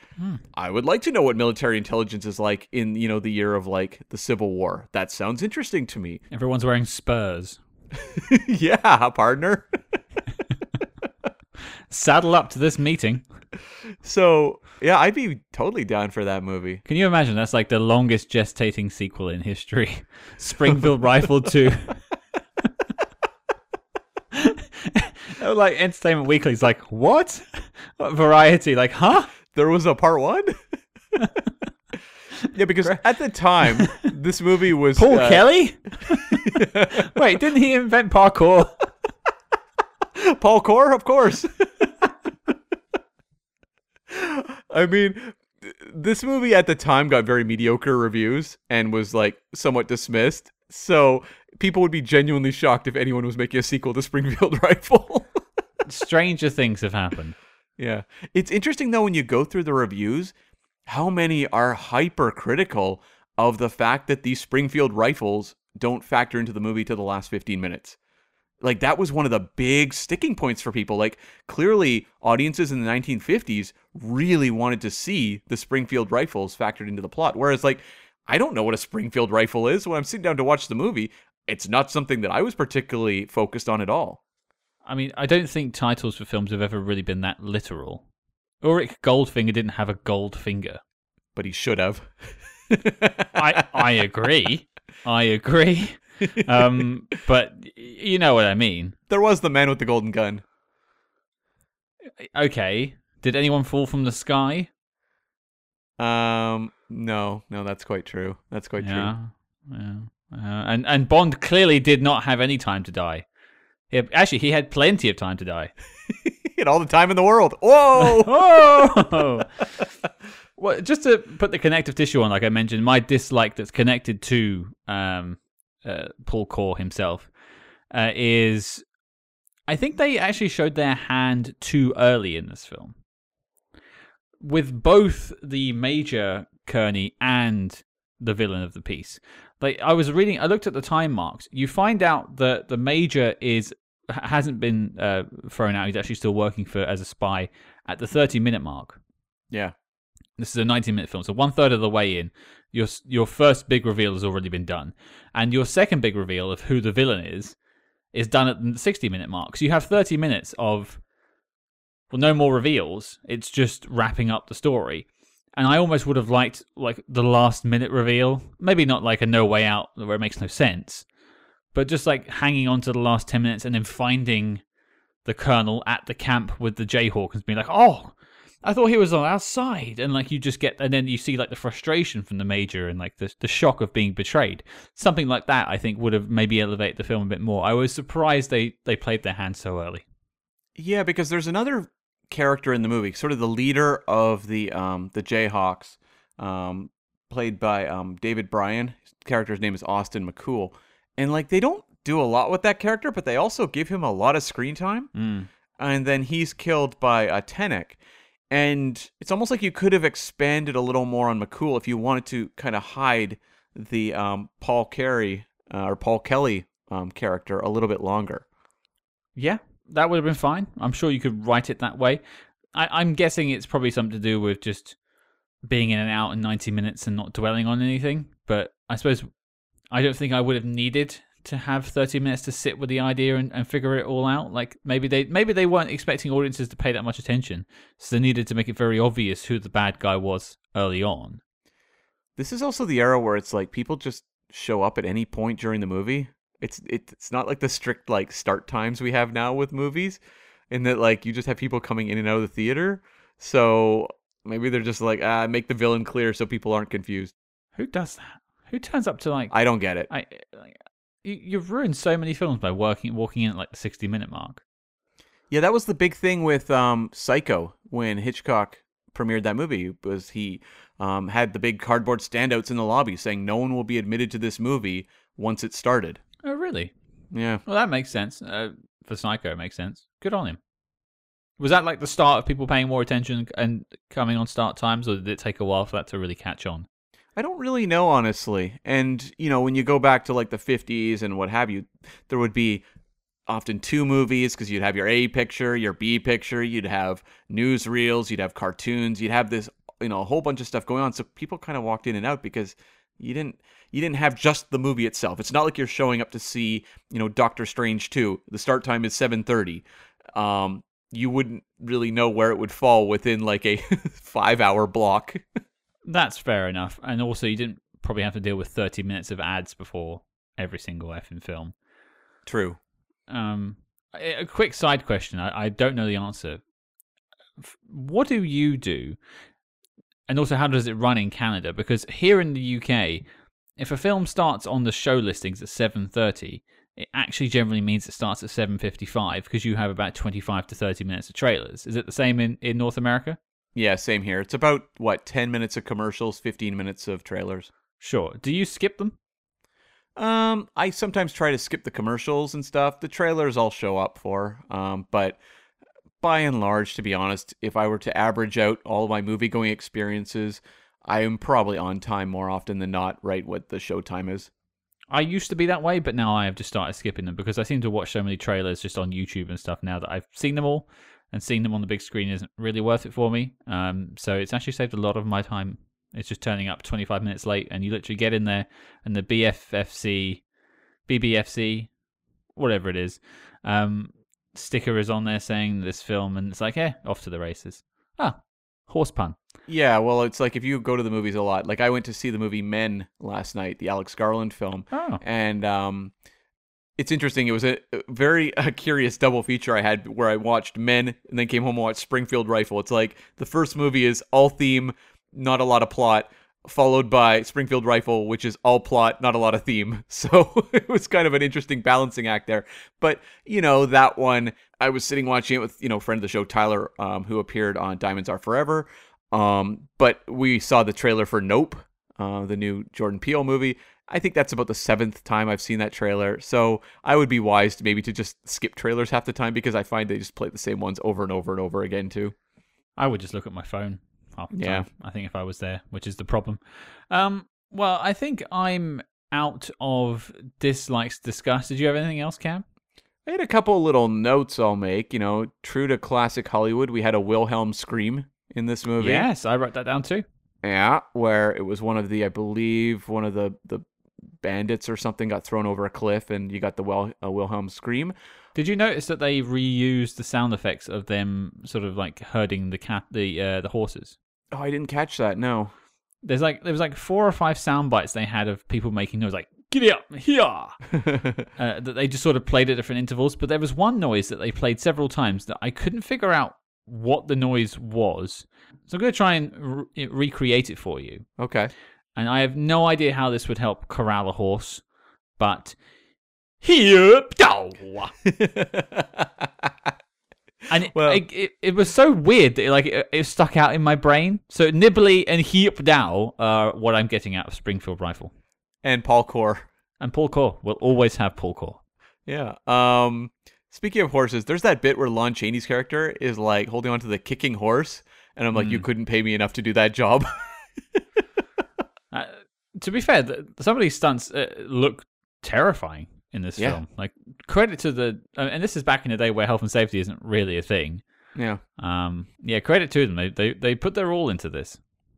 [0.56, 3.56] I would like to know what military intelligence is like in, you know, the year
[3.56, 4.88] of like the Civil War.
[4.94, 6.22] That sounds interesting to me.
[6.32, 7.60] Everyone's wearing spurs.
[8.48, 9.66] yeah, partner.
[11.90, 13.24] Saddle up to this meeting.
[14.02, 16.82] so, yeah, I'd be totally down for that movie.
[16.86, 17.36] Can you imagine?
[17.36, 20.04] That's like the longest gestating sequel in history.
[20.38, 21.72] Springfield Rifle 2.
[25.46, 27.40] Oh, like Entertainment Weekly's like, what?
[27.98, 28.14] what?
[28.16, 29.28] Variety, like, huh?
[29.54, 30.44] There was a part one?
[32.56, 35.78] yeah, because at the time, this movie was Paul uh, Kelly?
[37.16, 38.70] Wait, didn't he invent parkour?
[40.40, 41.46] Paul Core, of course.
[44.72, 45.34] I mean,
[45.94, 50.52] this movie at the time got very mediocre reviews and was like somewhat dismissed.
[50.70, 51.24] So
[51.60, 55.26] people would be genuinely shocked if anyone was making a sequel to Springfield Rifle.
[55.90, 57.36] Stranger things have happened.
[57.78, 58.04] yeah.
[58.34, 60.34] It's interesting though when you go through the reviews
[60.88, 63.02] how many are hypercritical
[63.38, 67.30] of the fact that these Springfield rifles don't factor into the movie to the last
[67.30, 67.98] 15 minutes.
[68.66, 70.98] Like that was one of the big sticking points for people.
[70.98, 77.02] Like clearly audiences in the 1950s really wanted to see the Springfield rifles factored into
[77.02, 77.36] the plot.
[77.36, 77.80] Whereas like
[78.28, 80.76] I don't know what a Springfield rifle is when I'm sitting down to watch the
[80.76, 81.12] movie.
[81.48, 84.24] It's not something that I was particularly focused on at all.
[84.88, 88.06] I mean, I don't think titles for films have ever really been that literal.
[88.64, 90.80] Auric Goldfinger didn't have a gold finger.
[91.36, 92.02] But he should have.
[92.72, 94.70] I I agree.
[95.06, 95.90] I agree.
[96.48, 98.96] Um, but you know what I mean.
[99.10, 100.42] there was the man with the golden gun.
[102.36, 102.96] Okay.
[103.22, 104.70] Did anyone fall from the sky?
[105.98, 108.38] Um, no, no, that's quite true.
[108.52, 109.18] That's quite yeah.
[109.72, 109.96] Yeah.
[110.32, 113.26] Uh, and and Bond clearly did not have any time to die.
[113.90, 115.72] He actually, he had plenty of time to die.
[116.56, 117.54] He had all the time in the world.
[117.60, 118.24] Whoa!
[119.12, 119.42] oh!
[120.56, 124.22] well, just to put the connective tissue on, like I mentioned, my dislike that's connected
[124.22, 125.38] to um,
[125.86, 127.30] uh, Paul Core himself
[127.94, 128.84] uh, is
[129.68, 132.96] I think they actually showed their hand too early in this film.
[134.42, 137.84] With both the major Kearney and
[138.20, 139.20] the villain of the piece.
[139.62, 141.48] Like I was reading, I looked at the time marks.
[141.52, 143.74] You find out that the major is
[144.10, 145.88] hasn't been uh, thrown out.
[145.88, 147.50] He's actually still working for as a spy
[147.88, 149.00] at the 30 minute mark.
[149.50, 149.72] yeah.
[150.38, 152.30] This is a 90 minute film, so one third of the way in,
[152.76, 154.94] your your first big reveal has already been done,
[155.34, 157.56] and your second big reveal of who the villain is
[158.14, 159.56] is done at the 60 minute mark.
[159.56, 161.00] So you have 30 minutes of
[162.12, 163.18] well, no more reveals.
[163.28, 165.08] It's just wrapping up the story.
[165.58, 169.26] And I almost would have liked like the last minute reveal, maybe not like a
[169.26, 171.06] no way out where it makes no sense,
[171.74, 174.62] but just like hanging on to the last 10 minutes and then finding
[175.24, 178.12] the colonel at the camp with the Jayhawk and being like, oh,
[178.66, 181.18] I thought he was on our side, and like you just get, and then you
[181.18, 184.64] see like the frustration from the major and like the the shock of being betrayed.
[184.96, 187.64] Something like that, I think, would have maybe elevated the film a bit more.
[187.64, 190.06] I was surprised they they played their hand so early.
[190.76, 191.92] Yeah, because there's another
[192.30, 195.98] character in the movie, sort of the leader of the um the Jayhawks,
[196.40, 196.90] um,
[197.30, 198.96] played by um David Brian.
[199.04, 200.72] His character's name is Austin McCool,
[201.18, 204.04] and like they don't do a lot with that character, but they also give him
[204.04, 205.10] a lot of screen time.
[205.16, 205.48] Mm.
[205.78, 207.98] And then he's killed by a Tennick.
[208.56, 211.98] And it's almost like you could have expanded a little more on McCool if you
[211.98, 213.38] wanted to kind of hide
[213.76, 218.48] the um, Paul Carey uh, or Paul Kelly um, character a little bit longer.
[219.36, 219.58] Yeah,
[219.90, 220.68] that would have been fine.
[220.80, 222.22] I'm sure you could write it that way.
[222.74, 224.96] I, I'm guessing it's probably something to do with just
[225.68, 228.28] being in and out in 90 minutes and not dwelling on anything.
[228.48, 229.22] But I suppose
[229.92, 233.00] I don't think I would have needed to have 30 minutes to sit with the
[233.00, 234.52] idea and, and figure it all out.
[234.52, 237.66] Like maybe they maybe they weren't expecting audiences to pay that much attention,
[237.98, 241.42] so they needed to make it very obvious who the bad guy was early on.
[242.38, 245.60] This is also the era where it's like people just show up at any point
[245.60, 246.30] during the movie.
[246.62, 250.20] It's it, it's not like the strict like start times we have now with movies,
[250.70, 253.02] in that like you just have people coming in and out of the theater.
[253.38, 254.08] So
[254.44, 257.36] maybe they're just like ah, make the villain clear so people aren't confused.
[257.76, 258.42] Who does that?
[258.72, 260.08] Who turns up to like I don't get it.
[260.10, 260.78] I like,
[261.26, 264.64] you've ruined so many films by working walking in at like the 60 minute mark.
[265.50, 268.80] Yeah, that was the big thing with um, Psycho when Hitchcock
[269.14, 269.94] premiered that movie.
[270.04, 270.62] Was he
[271.00, 274.32] um, had the big cardboard standouts in the lobby saying no one will be admitted
[274.32, 275.08] to this movie
[275.38, 276.20] once it started.
[276.44, 276.94] Oh really?
[277.32, 278.42] Yeah, Well, that makes sense.
[278.42, 278.70] Uh,
[279.06, 280.06] for Psycho, it makes sense.
[280.22, 280.58] Good on him.
[281.58, 285.08] Was that like the start of people paying more attention and coming on start times,
[285.08, 286.88] or did it take a while for that to really catch on?
[287.36, 288.80] I don't really know honestly.
[288.86, 291.86] And you know, when you go back to like the 50s and what have you,
[292.30, 292.84] there would be
[293.48, 298.30] often two movies because you'd have your A picture, your B picture, you'd have newsreels,
[298.30, 299.70] you'd have cartoons, you'd have this,
[300.02, 301.14] you know, a whole bunch of stuff going on.
[301.14, 302.76] So people kind of walked in and out because
[303.18, 303.60] you didn't
[303.92, 305.40] you didn't have just the movie itself.
[305.40, 308.42] It's not like you're showing up to see, you know, Doctor Strange 2.
[308.50, 309.84] The start time is 7:30.
[310.36, 313.78] Um you wouldn't really know where it would fall within like a
[314.34, 315.36] 5-hour block.
[316.06, 317.00] That's fair enough.
[317.04, 320.22] And also, you didn't probably have to deal with 30 minutes of ads before
[320.58, 321.74] every single effing film.
[322.46, 322.78] True.
[323.28, 323.78] Um,
[324.14, 325.40] a quick side question.
[325.40, 326.60] I, I don't know the answer.
[327.88, 329.16] What do you do?
[330.28, 331.74] And also, how does it run in Canada?
[331.74, 333.26] Because here in the UK,
[333.78, 336.62] if a film starts on the show listings at 7.30,
[336.98, 341.04] it actually generally means it starts at 7.55 because you have about 25 to 30
[341.04, 341.86] minutes of trailers.
[341.86, 343.38] Is it the same in, in North America?
[343.76, 344.40] Yeah, same here.
[344.40, 347.72] It's about what 10 minutes of commercials, 15 minutes of trailers.
[348.00, 348.34] Sure.
[348.42, 349.18] Do you skip them?
[350.16, 353.02] Um, I sometimes try to skip the commercials and stuff.
[353.02, 354.60] The trailers I'll show up for.
[354.72, 355.38] Um, but
[356.22, 359.50] by and large, to be honest, if I were to average out all my movie
[359.50, 360.62] going experiences,
[361.06, 364.52] I am probably on time more often than not, right what the show time is.
[365.10, 367.60] I used to be that way, but now I have just started skipping them because
[367.60, 370.26] I seem to watch so many trailers just on YouTube and stuff now that I've
[370.32, 370.90] seen them all,
[371.32, 373.54] and seeing them on the big screen isn't really worth it for me.
[373.68, 375.78] Um, so it's actually saved a lot of my time.
[376.14, 378.68] It's just turning up 25 minutes late, and you literally get in there,
[379.04, 380.44] and the BFFC,
[381.10, 381.90] BBFC,
[382.56, 383.20] whatever it is,
[383.64, 384.12] um,
[384.54, 387.84] sticker is on there saying this film, and it's like, eh, off to the races.
[388.18, 388.40] Ah,
[388.88, 389.36] Horse pun.
[389.68, 391.66] Yeah, well, it's like if you go to the movies a lot.
[391.68, 395.18] Like I went to see the movie Men last night, the Alex Garland film, Oh.
[395.24, 396.12] and um,
[396.98, 397.48] it's interesting.
[397.48, 397.78] It was a
[398.08, 401.84] very curious double feature I had where I watched Men and then came home and
[401.84, 402.80] watched Springfield Rifle.
[402.80, 404.94] It's like the first movie is all theme,
[405.34, 406.32] not a lot of plot,
[406.68, 410.04] followed by Springfield Rifle, which is all plot, not a lot of theme.
[410.10, 412.66] So it was kind of an interesting balancing act there.
[413.00, 416.22] But you know that one, I was sitting watching it with you know friend of
[416.22, 418.88] the show Tyler, um, who appeared on Diamonds Are Forever.
[419.32, 421.76] Um, but we saw the trailer for Nope,
[422.18, 423.78] uh, the new Jordan Peele movie.
[424.08, 426.40] I think that's about the seventh time I've seen that trailer.
[426.40, 429.74] So I would be wise to maybe to just skip trailers half the time because
[429.76, 432.34] I find they just play the same ones over and over and over again too.
[432.98, 434.00] I would just look at my phone.
[434.38, 434.76] half the Yeah.
[434.84, 436.60] time, I think if I was there, which is the problem.
[437.10, 439.02] Um, well, I think I'm
[439.32, 441.70] out of dislikes discussed.
[441.70, 442.66] Did you have anything else, Cam?
[443.28, 445.14] I had a couple little notes I'll make.
[445.14, 448.26] You know, true to classic Hollywood, we had a Wilhelm scream
[448.56, 449.10] in this movie.
[449.10, 450.24] Yes, I wrote that down too.
[450.64, 453.80] Yeah, where it was one of the, I believe, one of the the
[454.46, 457.68] bandits or something got thrown over a cliff, and you got the Wil- uh, Wilhelm
[457.68, 458.14] scream.
[458.54, 462.70] Did you notice that they reused the sound effects of them sort of like herding
[462.70, 464.18] the cat, the uh, the horses?
[464.52, 465.38] Oh, I didn't catch that.
[465.38, 465.72] No.
[466.24, 469.20] There's like there was like four or five sound bites they had of people making
[469.20, 470.44] noise like "Giddy up here,"
[471.60, 473.36] uh, that they just sort of played at different intervals.
[473.36, 476.56] But there was one noise that they played several times that I couldn't figure out
[476.86, 478.46] what the noise was.
[478.86, 481.26] So I'm going to try and re- recreate it for you.
[481.40, 481.70] okay.
[482.16, 484.82] And I have no idea how this would help corral a horse,
[485.38, 485.76] but
[486.60, 487.22] here,
[490.72, 493.58] and it, Well- it, it, it was so weird that it, like it, it stuck
[493.58, 494.40] out in my brain.
[494.50, 498.32] So nibbly and heap dow are what I'm getting out of Springfield Rifle.
[498.84, 499.60] and Paul Core.
[500.00, 501.82] And Paul Core will always have Paul Core.
[502.26, 502.56] Yeah.
[502.68, 503.32] Um.
[503.72, 507.18] Speaking of horses, there's that bit where Lon Chaney's character is like holding onto the
[507.18, 508.04] kicking horse,
[508.38, 510.26] and I'm like, you couldn't pay me enough to do that job.
[512.82, 513.26] To be fair,
[513.60, 515.06] some of these stunts uh, look
[515.44, 516.72] terrifying in this Yeah.
[516.72, 516.88] film.
[516.98, 517.12] Like
[517.48, 520.20] credit to the, and this is back in the day where health and safety isn't
[520.22, 521.02] really a thing.
[521.36, 521.58] yeah.
[521.80, 523.16] Um, yeah, credit to them.
[523.16, 524.78] They they they put their all into this.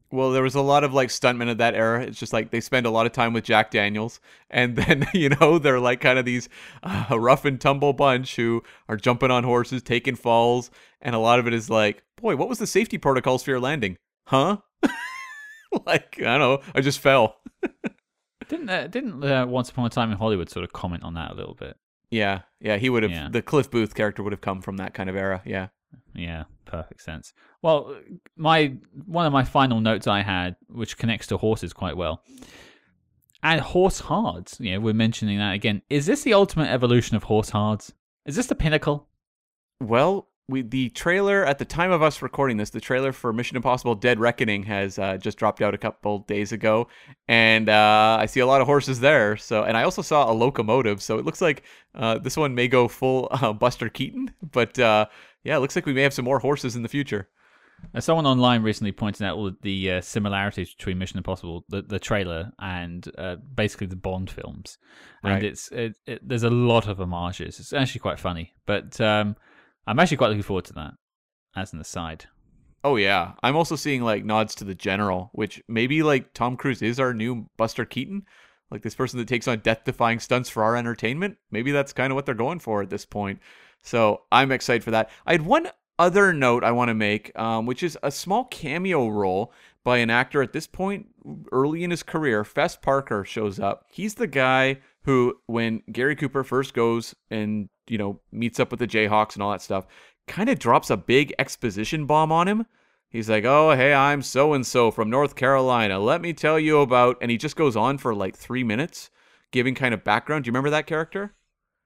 [0.09, 2.01] Well, there was a lot of like stuntmen of that era.
[2.01, 4.19] It's just like they spend a lot of time with Jack Daniels,
[4.49, 6.47] and then you know they're like kind of these
[6.83, 10.71] uh, rough and tumble bunch who are jumping on horses, taking falls,
[11.01, 13.59] and a lot of it is like, boy, what was the safety protocols for your
[13.59, 13.97] landing?
[14.27, 14.57] Huh?
[15.85, 17.37] like I don't know, I just fell.
[18.49, 21.31] Didn't uh, didn't uh, Once Upon a Time in Hollywood sort of comment on that
[21.31, 21.75] a little bit?
[22.09, 23.11] Yeah, yeah, he would have.
[23.11, 23.27] Yeah.
[23.29, 25.41] The Cliff Booth character would have come from that kind of era.
[25.45, 25.67] Yeah.
[26.13, 27.33] Yeah, perfect sense.
[27.61, 27.95] Well,
[28.35, 28.73] my
[29.05, 32.23] one of my final notes I had, which connects to horses quite well,
[33.43, 34.57] and horse hards.
[34.59, 35.81] You know, we're mentioning that again.
[35.89, 37.93] Is this the ultimate evolution of horse hards?
[38.25, 39.07] Is this the pinnacle?
[39.79, 43.57] Well, we the trailer at the time of us recording this, the trailer for Mission
[43.57, 46.87] Impossible: Dead Reckoning has uh, just dropped out a couple days ago,
[47.27, 49.35] and uh, I see a lot of horses there.
[49.35, 51.01] So, and I also saw a locomotive.
[51.01, 51.63] So it looks like
[51.95, 55.07] uh, this one may go full uh, Buster Keaton, but uh,
[55.43, 57.29] yeah, it looks like we may have some more horses in the future.
[57.93, 61.99] Uh, someone online recently pointed out all the uh, similarities between Mission Impossible, the, the
[61.99, 64.77] trailer, and uh, basically the Bond films.
[65.23, 67.59] And it's it, it, there's a lot of homages.
[67.59, 69.35] It's actually quite funny, but um,
[69.87, 70.93] I'm actually quite looking forward to that.
[71.55, 72.25] As an aside,
[72.83, 76.81] Oh yeah, I'm also seeing like nods to the General, which maybe like Tom Cruise
[76.81, 78.25] is our new Buster Keaton,
[78.69, 81.37] like this person that takes on death-defying stunts for our entertainment.
[81.51, 83.39] Maybe that's kind of what they're going for at this point.
[83.83, 85.09] So I'm excited for that.
[85.25, 85.69] I had one
[85.99, 89.51] other note I want to make, um, which is a small cameo role
[89.83, 91.07] by an actor at this point
[91.51, 92.43] early in his career.
[92.43, 93.85] Fess Parker shows up.
[93.89, 98.81] He's the guy who, when Gary Cooper first goes and you know meets up with
[98.81, 99.87] the Jayhawks and all that stuff,
[100.27, 102.65] kind of drops a big exposition bomb on him.
[103.09, 105.97] He's like, "Oh, hey, I'm so and so from North Carolina.
[105.97, 109.09] Let me tell you about." And he just goes on for like three minutes,
[109.51, 110.43] giving kind of background.
[110.43, 111.33] Do you remember that character?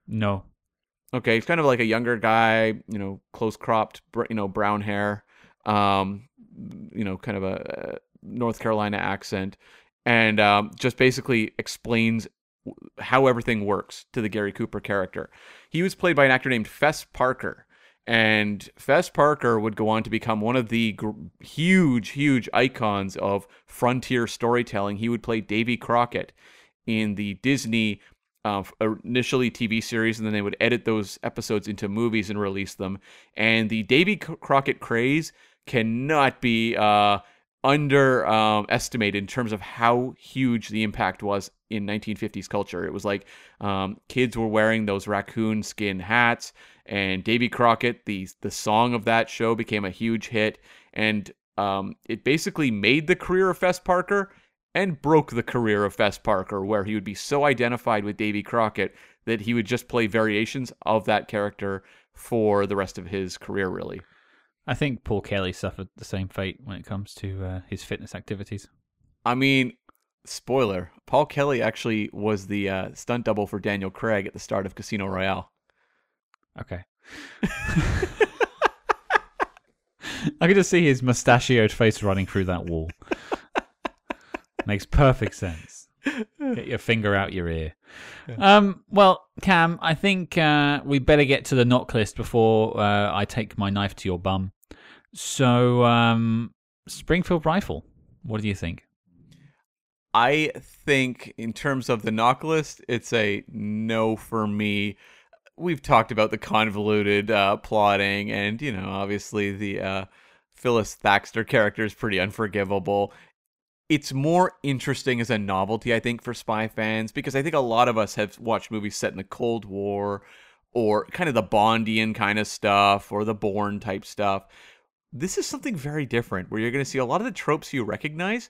[0.07, 0.43] no.
[1.13, 4.79] Okay, he's kind of like a younger guy, you know, close cropped, you know, brown
[4.79, 5.25] hair,
[5.65, 6.29] um,
[6.93, 9.57] you know, kind of a uh, North Carolina accent,
[10.05, 12.29] and um, just basically explains
[12.99, 15.29] how everything works to the Gary Cooper character.
[15.69, 17.65] He was played by an actor named Fess Parker.
[18.07, 23.15] And Fess Parker would go on to become one of the gr- huge, huge icons
[23.17, 24.97] of frontier storytelling.
[24.97, 26.33] He would play Davy Crockett
[26.87, 28.01] in the Disney
[28.43, 28.63] uh,
[29.03, 32.97] initially TV series, and then they would edit those episodes into movies and release them.
[33.35, 35.31] And the Davy Crockett craze
[35.67, 37.19] cannot be uh,
[37.63, 42.85] underestimated in terms of how huge the impact was in 1950s culture.
[42.85, 43.25] It was like
[43.59, 46.53] um, kids were wearing those raccoon skin hats,
[46.85, 50.59] and Davy Crockett, the the song of that show, became a huge hit.
[50.93, 54.31] And um, it basically made the career of Fess Parker
[54.73, 58.41] and broke the career of Fess Parker, where he would be so identified with Davy
[58.41, 61.83] Crockett that he would just play variations of that character
[62.13, 64.01] for the rest of his career, really.
[64.67, 68.13] I think Paul Kelly suffered the same fate when it comes to uh, his fitness
[68.13, 68.67] activities.
[69.25, 69.73] I mean,
[70.25, 74.65] spoiler: Paul Kelly actually was the uh, stunt double for Daniel Craig at the start
[74.65, 75.51] of Casino Royale.
[76.59, 76.83] Okay.
[80.39, 82.89] I can just see his mustachioed face running through that wall.
[84.65, 85.80] Makes perfect sense.
[86.05, 87.73] Get your finger out your ear.
[88.37, 93.13] Um, well, Cam, I think uh, we better get to the NOC list before uh,
[93.13, 94.51] I take my knife to your bum.
[95.13, 96.53] So, um,
[96.87, 97.85] Springfield Rifle,
[98.23, 98.85] what do you think?
[100.13, 104.97] I think, in terms of the NOC list, it's a no for me.
[105.57, 110.05] We've talked about the convoluted uh, plotting, and you know, obviously the uh,
[110.49, 113.13] Phyllis Thaxter character is pretty unforgivable.
[113.91, 117.59] It's more interesting as a novelty, I think, for spy fans because I think a
[117.59, 120.21] lot of us have watched movies set in the Cold War
[120.71, 124.47] or kind of the Bondian kind of stuff or the Bourne type stuff.
[125.11, 127.73] This is something very different where you're going to see a lot of the tropes
[127.73, 128.49] you recognize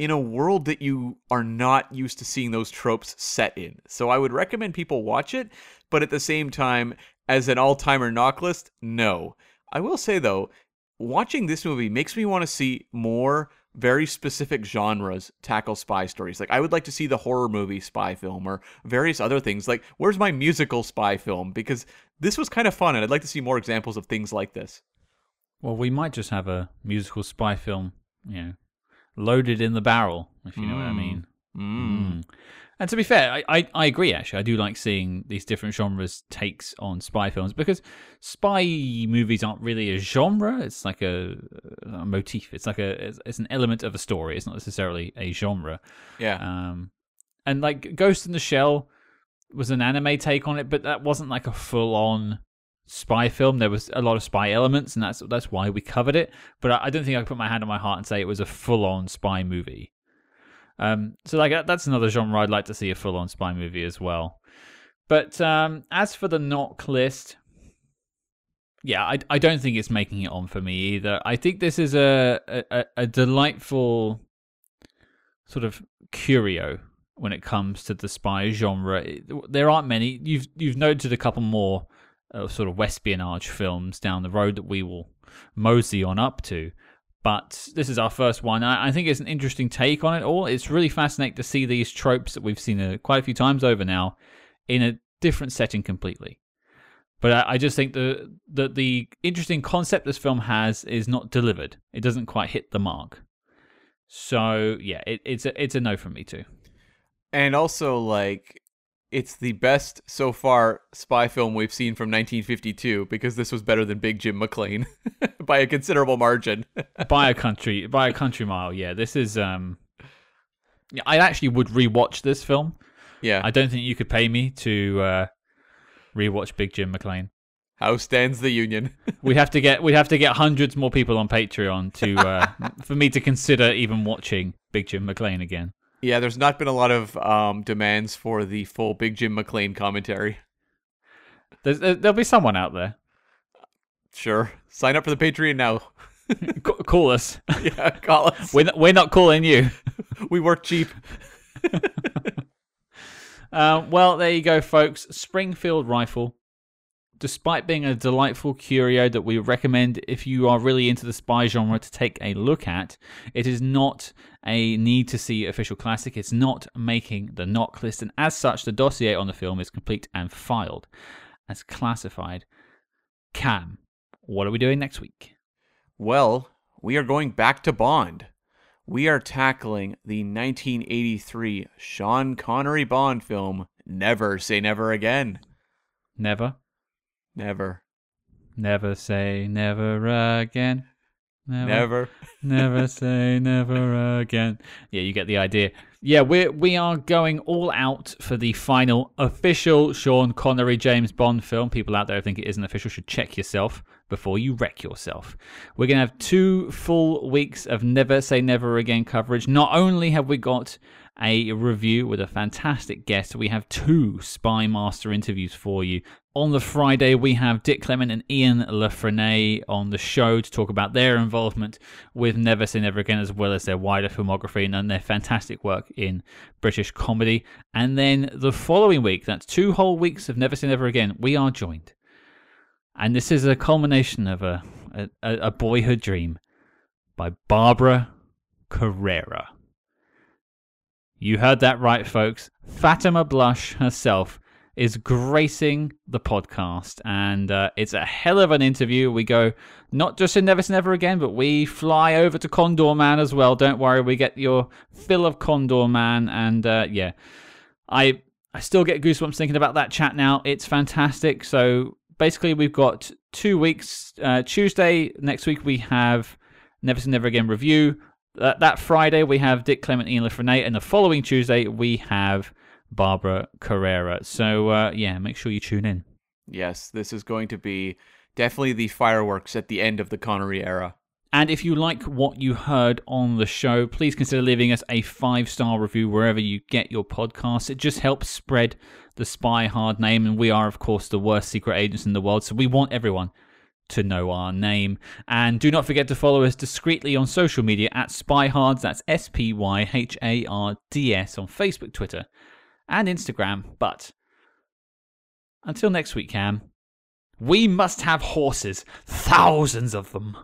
[0.00, 3.78] in a world that you are not used to seeing those tropes set in.
[3.86, 5.48] So I would recommend people watch it,
[5.90, 6.94] but at the same time,
[7.28, 9.36] as an all timer NOC list, no.
[9.72, 10.50] I will say though,
[10.98, 16.40] watching this movie makes me want to see more very specific genres tackle spy stories.
[16.40, 19.68] Like I would like to see the horror movie spy film or various other things.
[19.68, 21.52] Like where's my musical spy film?
[21.52, 21.86] Because
[22.18, 24.54] this was kind of fun and I'd like to see more examples of things like
[24.54, 24.82] this.
[25.62, 27.92] Well, we might just have a musical spy film,
[28.26, 28.52] you know,
[29.16, 31.26] loaded in the barrel, if you know what I mean.
[31.56, 32.24] Mm.
[32.78, 34.40] And to be fair, I, I, I, agree, actually.
[34.40, 37.80] I do like seeing these different genres takes on spy films because
[38.20, 38.64] spy
[39.08, 40.60] movies aren't really a genre.
[40.60, 41.36] It's like a,
[41.84, 42.52] a motif.
[42.52, 44.36] It's like a it's, it's, an element of a story.
[44.36, 45.80] It's not necessarily a genre.
[46.18, 46.36] Yeah.
[46.36, 46.90] Um,
[47.46, 48.88] and like Ghost in the Shell
[49.54, 52.40] was an anime take on it, but that wasn't like a full on
[52.86, 53.58] spy film.
[53.58, 56.30] There was a lot of spy elements, and that's that's why we covered it.
[56.60, 58.20] But I, I don't think I could put my hand on my heart and say
[58.20, 59.92] it was a full on spy movie.
[60.78, 63.84] Um, so like that's another genre I'd like to see a full on spy movie
[63.84, 64.40] as well.
[65.08, 67.36] But um, as for the NOC list,
[68.82, 71.20] yeah, I I don't think it's making it on for me either.
[71.24, 72.40] I think this is a
[72.70, 74.20] a, a delightful
[75.46, 75.82] sort of
[76.12, 76.78] curio
[77.14, 79.04] when it comes to the spy genre.
[79.48, 80.20] There aren't many.
[80.22, 81.86] You've you've noted a couple more
[82.34, 85.08] uh, sort of espionage films down the road that we will
[85.54, 86.70] mosey on up to
[87.26, 88.62] but this is our first one.
[88.62, 90.46] I, I, think it's an interesting take on it all.
[90.46, 93.64] It's really fascinating to see these tropes that we've seen uh, quite a few times
[93.64, 94.16] over now
[94.68, 96.38] in a different setting completely.
[97.20, 101.32] But I, I just think the, the the interesting concept this film has is not
[101.32, 101.78] delivered.
[101.92, 103.24] It doesn't quite hit the mark.
[104.06, 106.44] So yeah, it, it's a it's a no from me too.
[107.32, 108.62] And also, like
[109.10, 113.84] it's the best so far spy film we've seen from 1952 because this was better
[113.84, 114.86] than Big Jim McLean
[115.40, 116.64] by a considerable margin.
[117.08, 118.72] by a country, by a country mile.
[118.72, 119.38] Yeah, this is.
[119.38, 119.78] um
[121.04, 122.74] I actually would rewatch this film.
[123.20, 125.26] Yeah, I don't think you could pay me to uh
[126.16, 127.30] rewatch Big Jim McLean.
[127.76, 128.94] How stands the union?
[129.22, 132.46] we have to get we have to get hundreds more people on Patreon to uh,
[132.82, 135.72] for me to consider even watching Big Jim McLean again.
[136.00, 139.74] Yeah, there's not been a lot of um, demands for the full Big Jim McLean
[139.74, 140.38] commentary.
[141.62, 142.96] There's, there'll be someone out there.
[144.14, 144.52] Sure.
[144.68, 145.80] Sign up for the Patreon now.
[146.62, 147.40] call us.
[147.62, 148.52] Yeah, call us.
[148.52, 149.70] We're not, we're not calling you.
[150.30, 150.88] we work cheap.
[153.52, 155.06] uh, well, there you go, folks.
[155.10, 156.36] Springfield Rifle
[157.18, 161.46] despite being a delightful curio that we recommend if you are really into the spy
[161.46, 162.96] genre to take a look at,
[163.34, 164.12] it is not
[164.44, 166.16] a need to see official classic.
[166.16, 169.70] It's not making the NOC list, and as such, the dossier on the film is
[169.70, 170.86] complete and filed
[171.48, 172.44] as classified.
[173.32, 173.78] Cam,
[174.22, 175.36] what are we doing next week?
[175.98, 176.50] Well,
[176.82, 178.26] we are going back to Bond.
[178.86, 185.40] We are tackling the 1983 Sean Connery Bond film, Never Say Never Again.
[186.16, 186.56] Never
[187.36, 187.82] Never.
[188.56, 190.84] Never say never again.
[191.46, 191.68] Never.
[191.68, 192.08] Never,
[192.42, 194.58] never say never again.
[194.90, 195.70] Yeah, you get the idea.
[196.00, 201.44] Yeah, we we are going all out for the final official Sean Connery James Bond
[201.44, 201.68] film.
[201.68, 205.36] People out there who think it isn't official should check yourself before you wreck yourself.
[205.76, 209.48] We're going to have two full weeks of Never Say Never Again coverage.
[209.48, 210.78] Not only have we got
[211.20, 213.36] a review with a fantastic guest.
[213.36, 216.02] We have two Spy Master interviews for you.
[216.34, 220.50] On the Friday, we have Dick Clement and Ian La Frenais on the show to
[220.50, 221.78] talk about their involvement
[222.12, 225.90] with Never Say Never Again, as well as their wider filmography and their fantastic work
[225.96, 226.22] in
[226.60, 227.44] British comedy.
[227.72, 231.36] And then the following week, that's two whole weeks of Never Say Never Again, we
[231.36, 231.94] are joined.
[232.94, 234.62] And this is a culmination of a,
[234.94, 236.38] a, a boyhood dream
[237.16, 238.10] by Barbara
[238.68, 239.48] Carrera.
[241.18, 242.50] You heard that right, folks.
[242.66, 244.38] Fatima Blush herself
[244.76, 249.10] is gracing the podcast, and uh, it's a hell of an interview.
[249.10, 249.52] We go
[249.90, 253.56] not just in Never Never Again, but we fly over to Condorman as well.
[253.56, 257.12] Don't worry, we get your fill of Condorman, and uh, yeah,
[257.88, 258.20] I
[258.52, 260.42] I still get goosebumps thinking about that chat now.
[260.44, 261.44] It's fantastic.
[261.44, 264.12] So basically, we've got two weeks.
[264.22, 266.36] Uh, Tuesday next week we have
[266.82, 267.96] Never Never Again review.
[268.36, 271.96] That, that Friday we have Dick Clement, Ian La Frenais, and the following Tuesday we
[271.96, 272.52] have
[272.90, 274.22] Barbara Carrera.
[274.22, 276.04] So uh, yeah, make sure you tune in.
[276.46, 277.96] Yes, this is going to be
[278.34, 280.94] definitely the fireworks at the end of the Connery era.
[281.32, 285.02] And if you like what you heard on the show, please consider leaving us a
[285.02, 287.70] five star review wherever you get your podcasts.
[287.70, 288.76] It just helps spread
[289.16, 292.20] the Spy Hard name, and we are, of course, the worst secret agents in the
[292.20, 292.44] world.
[292.44, 293.30] So we want everyone
[293.88, 294.98] to know our name.
[295.28, 298.80] And do not forget to follow us discreetly on social media at SpyHards.
[298.80, 302.26] That's S P Y H A R D S on Facebook, Twitter,
[302.88, 303.64] and Instagram.
[303.78, 304.12] But
[305.64, 306.62] until next week, Cam,
[307.38, 310.36] we must have horses, thousands of them.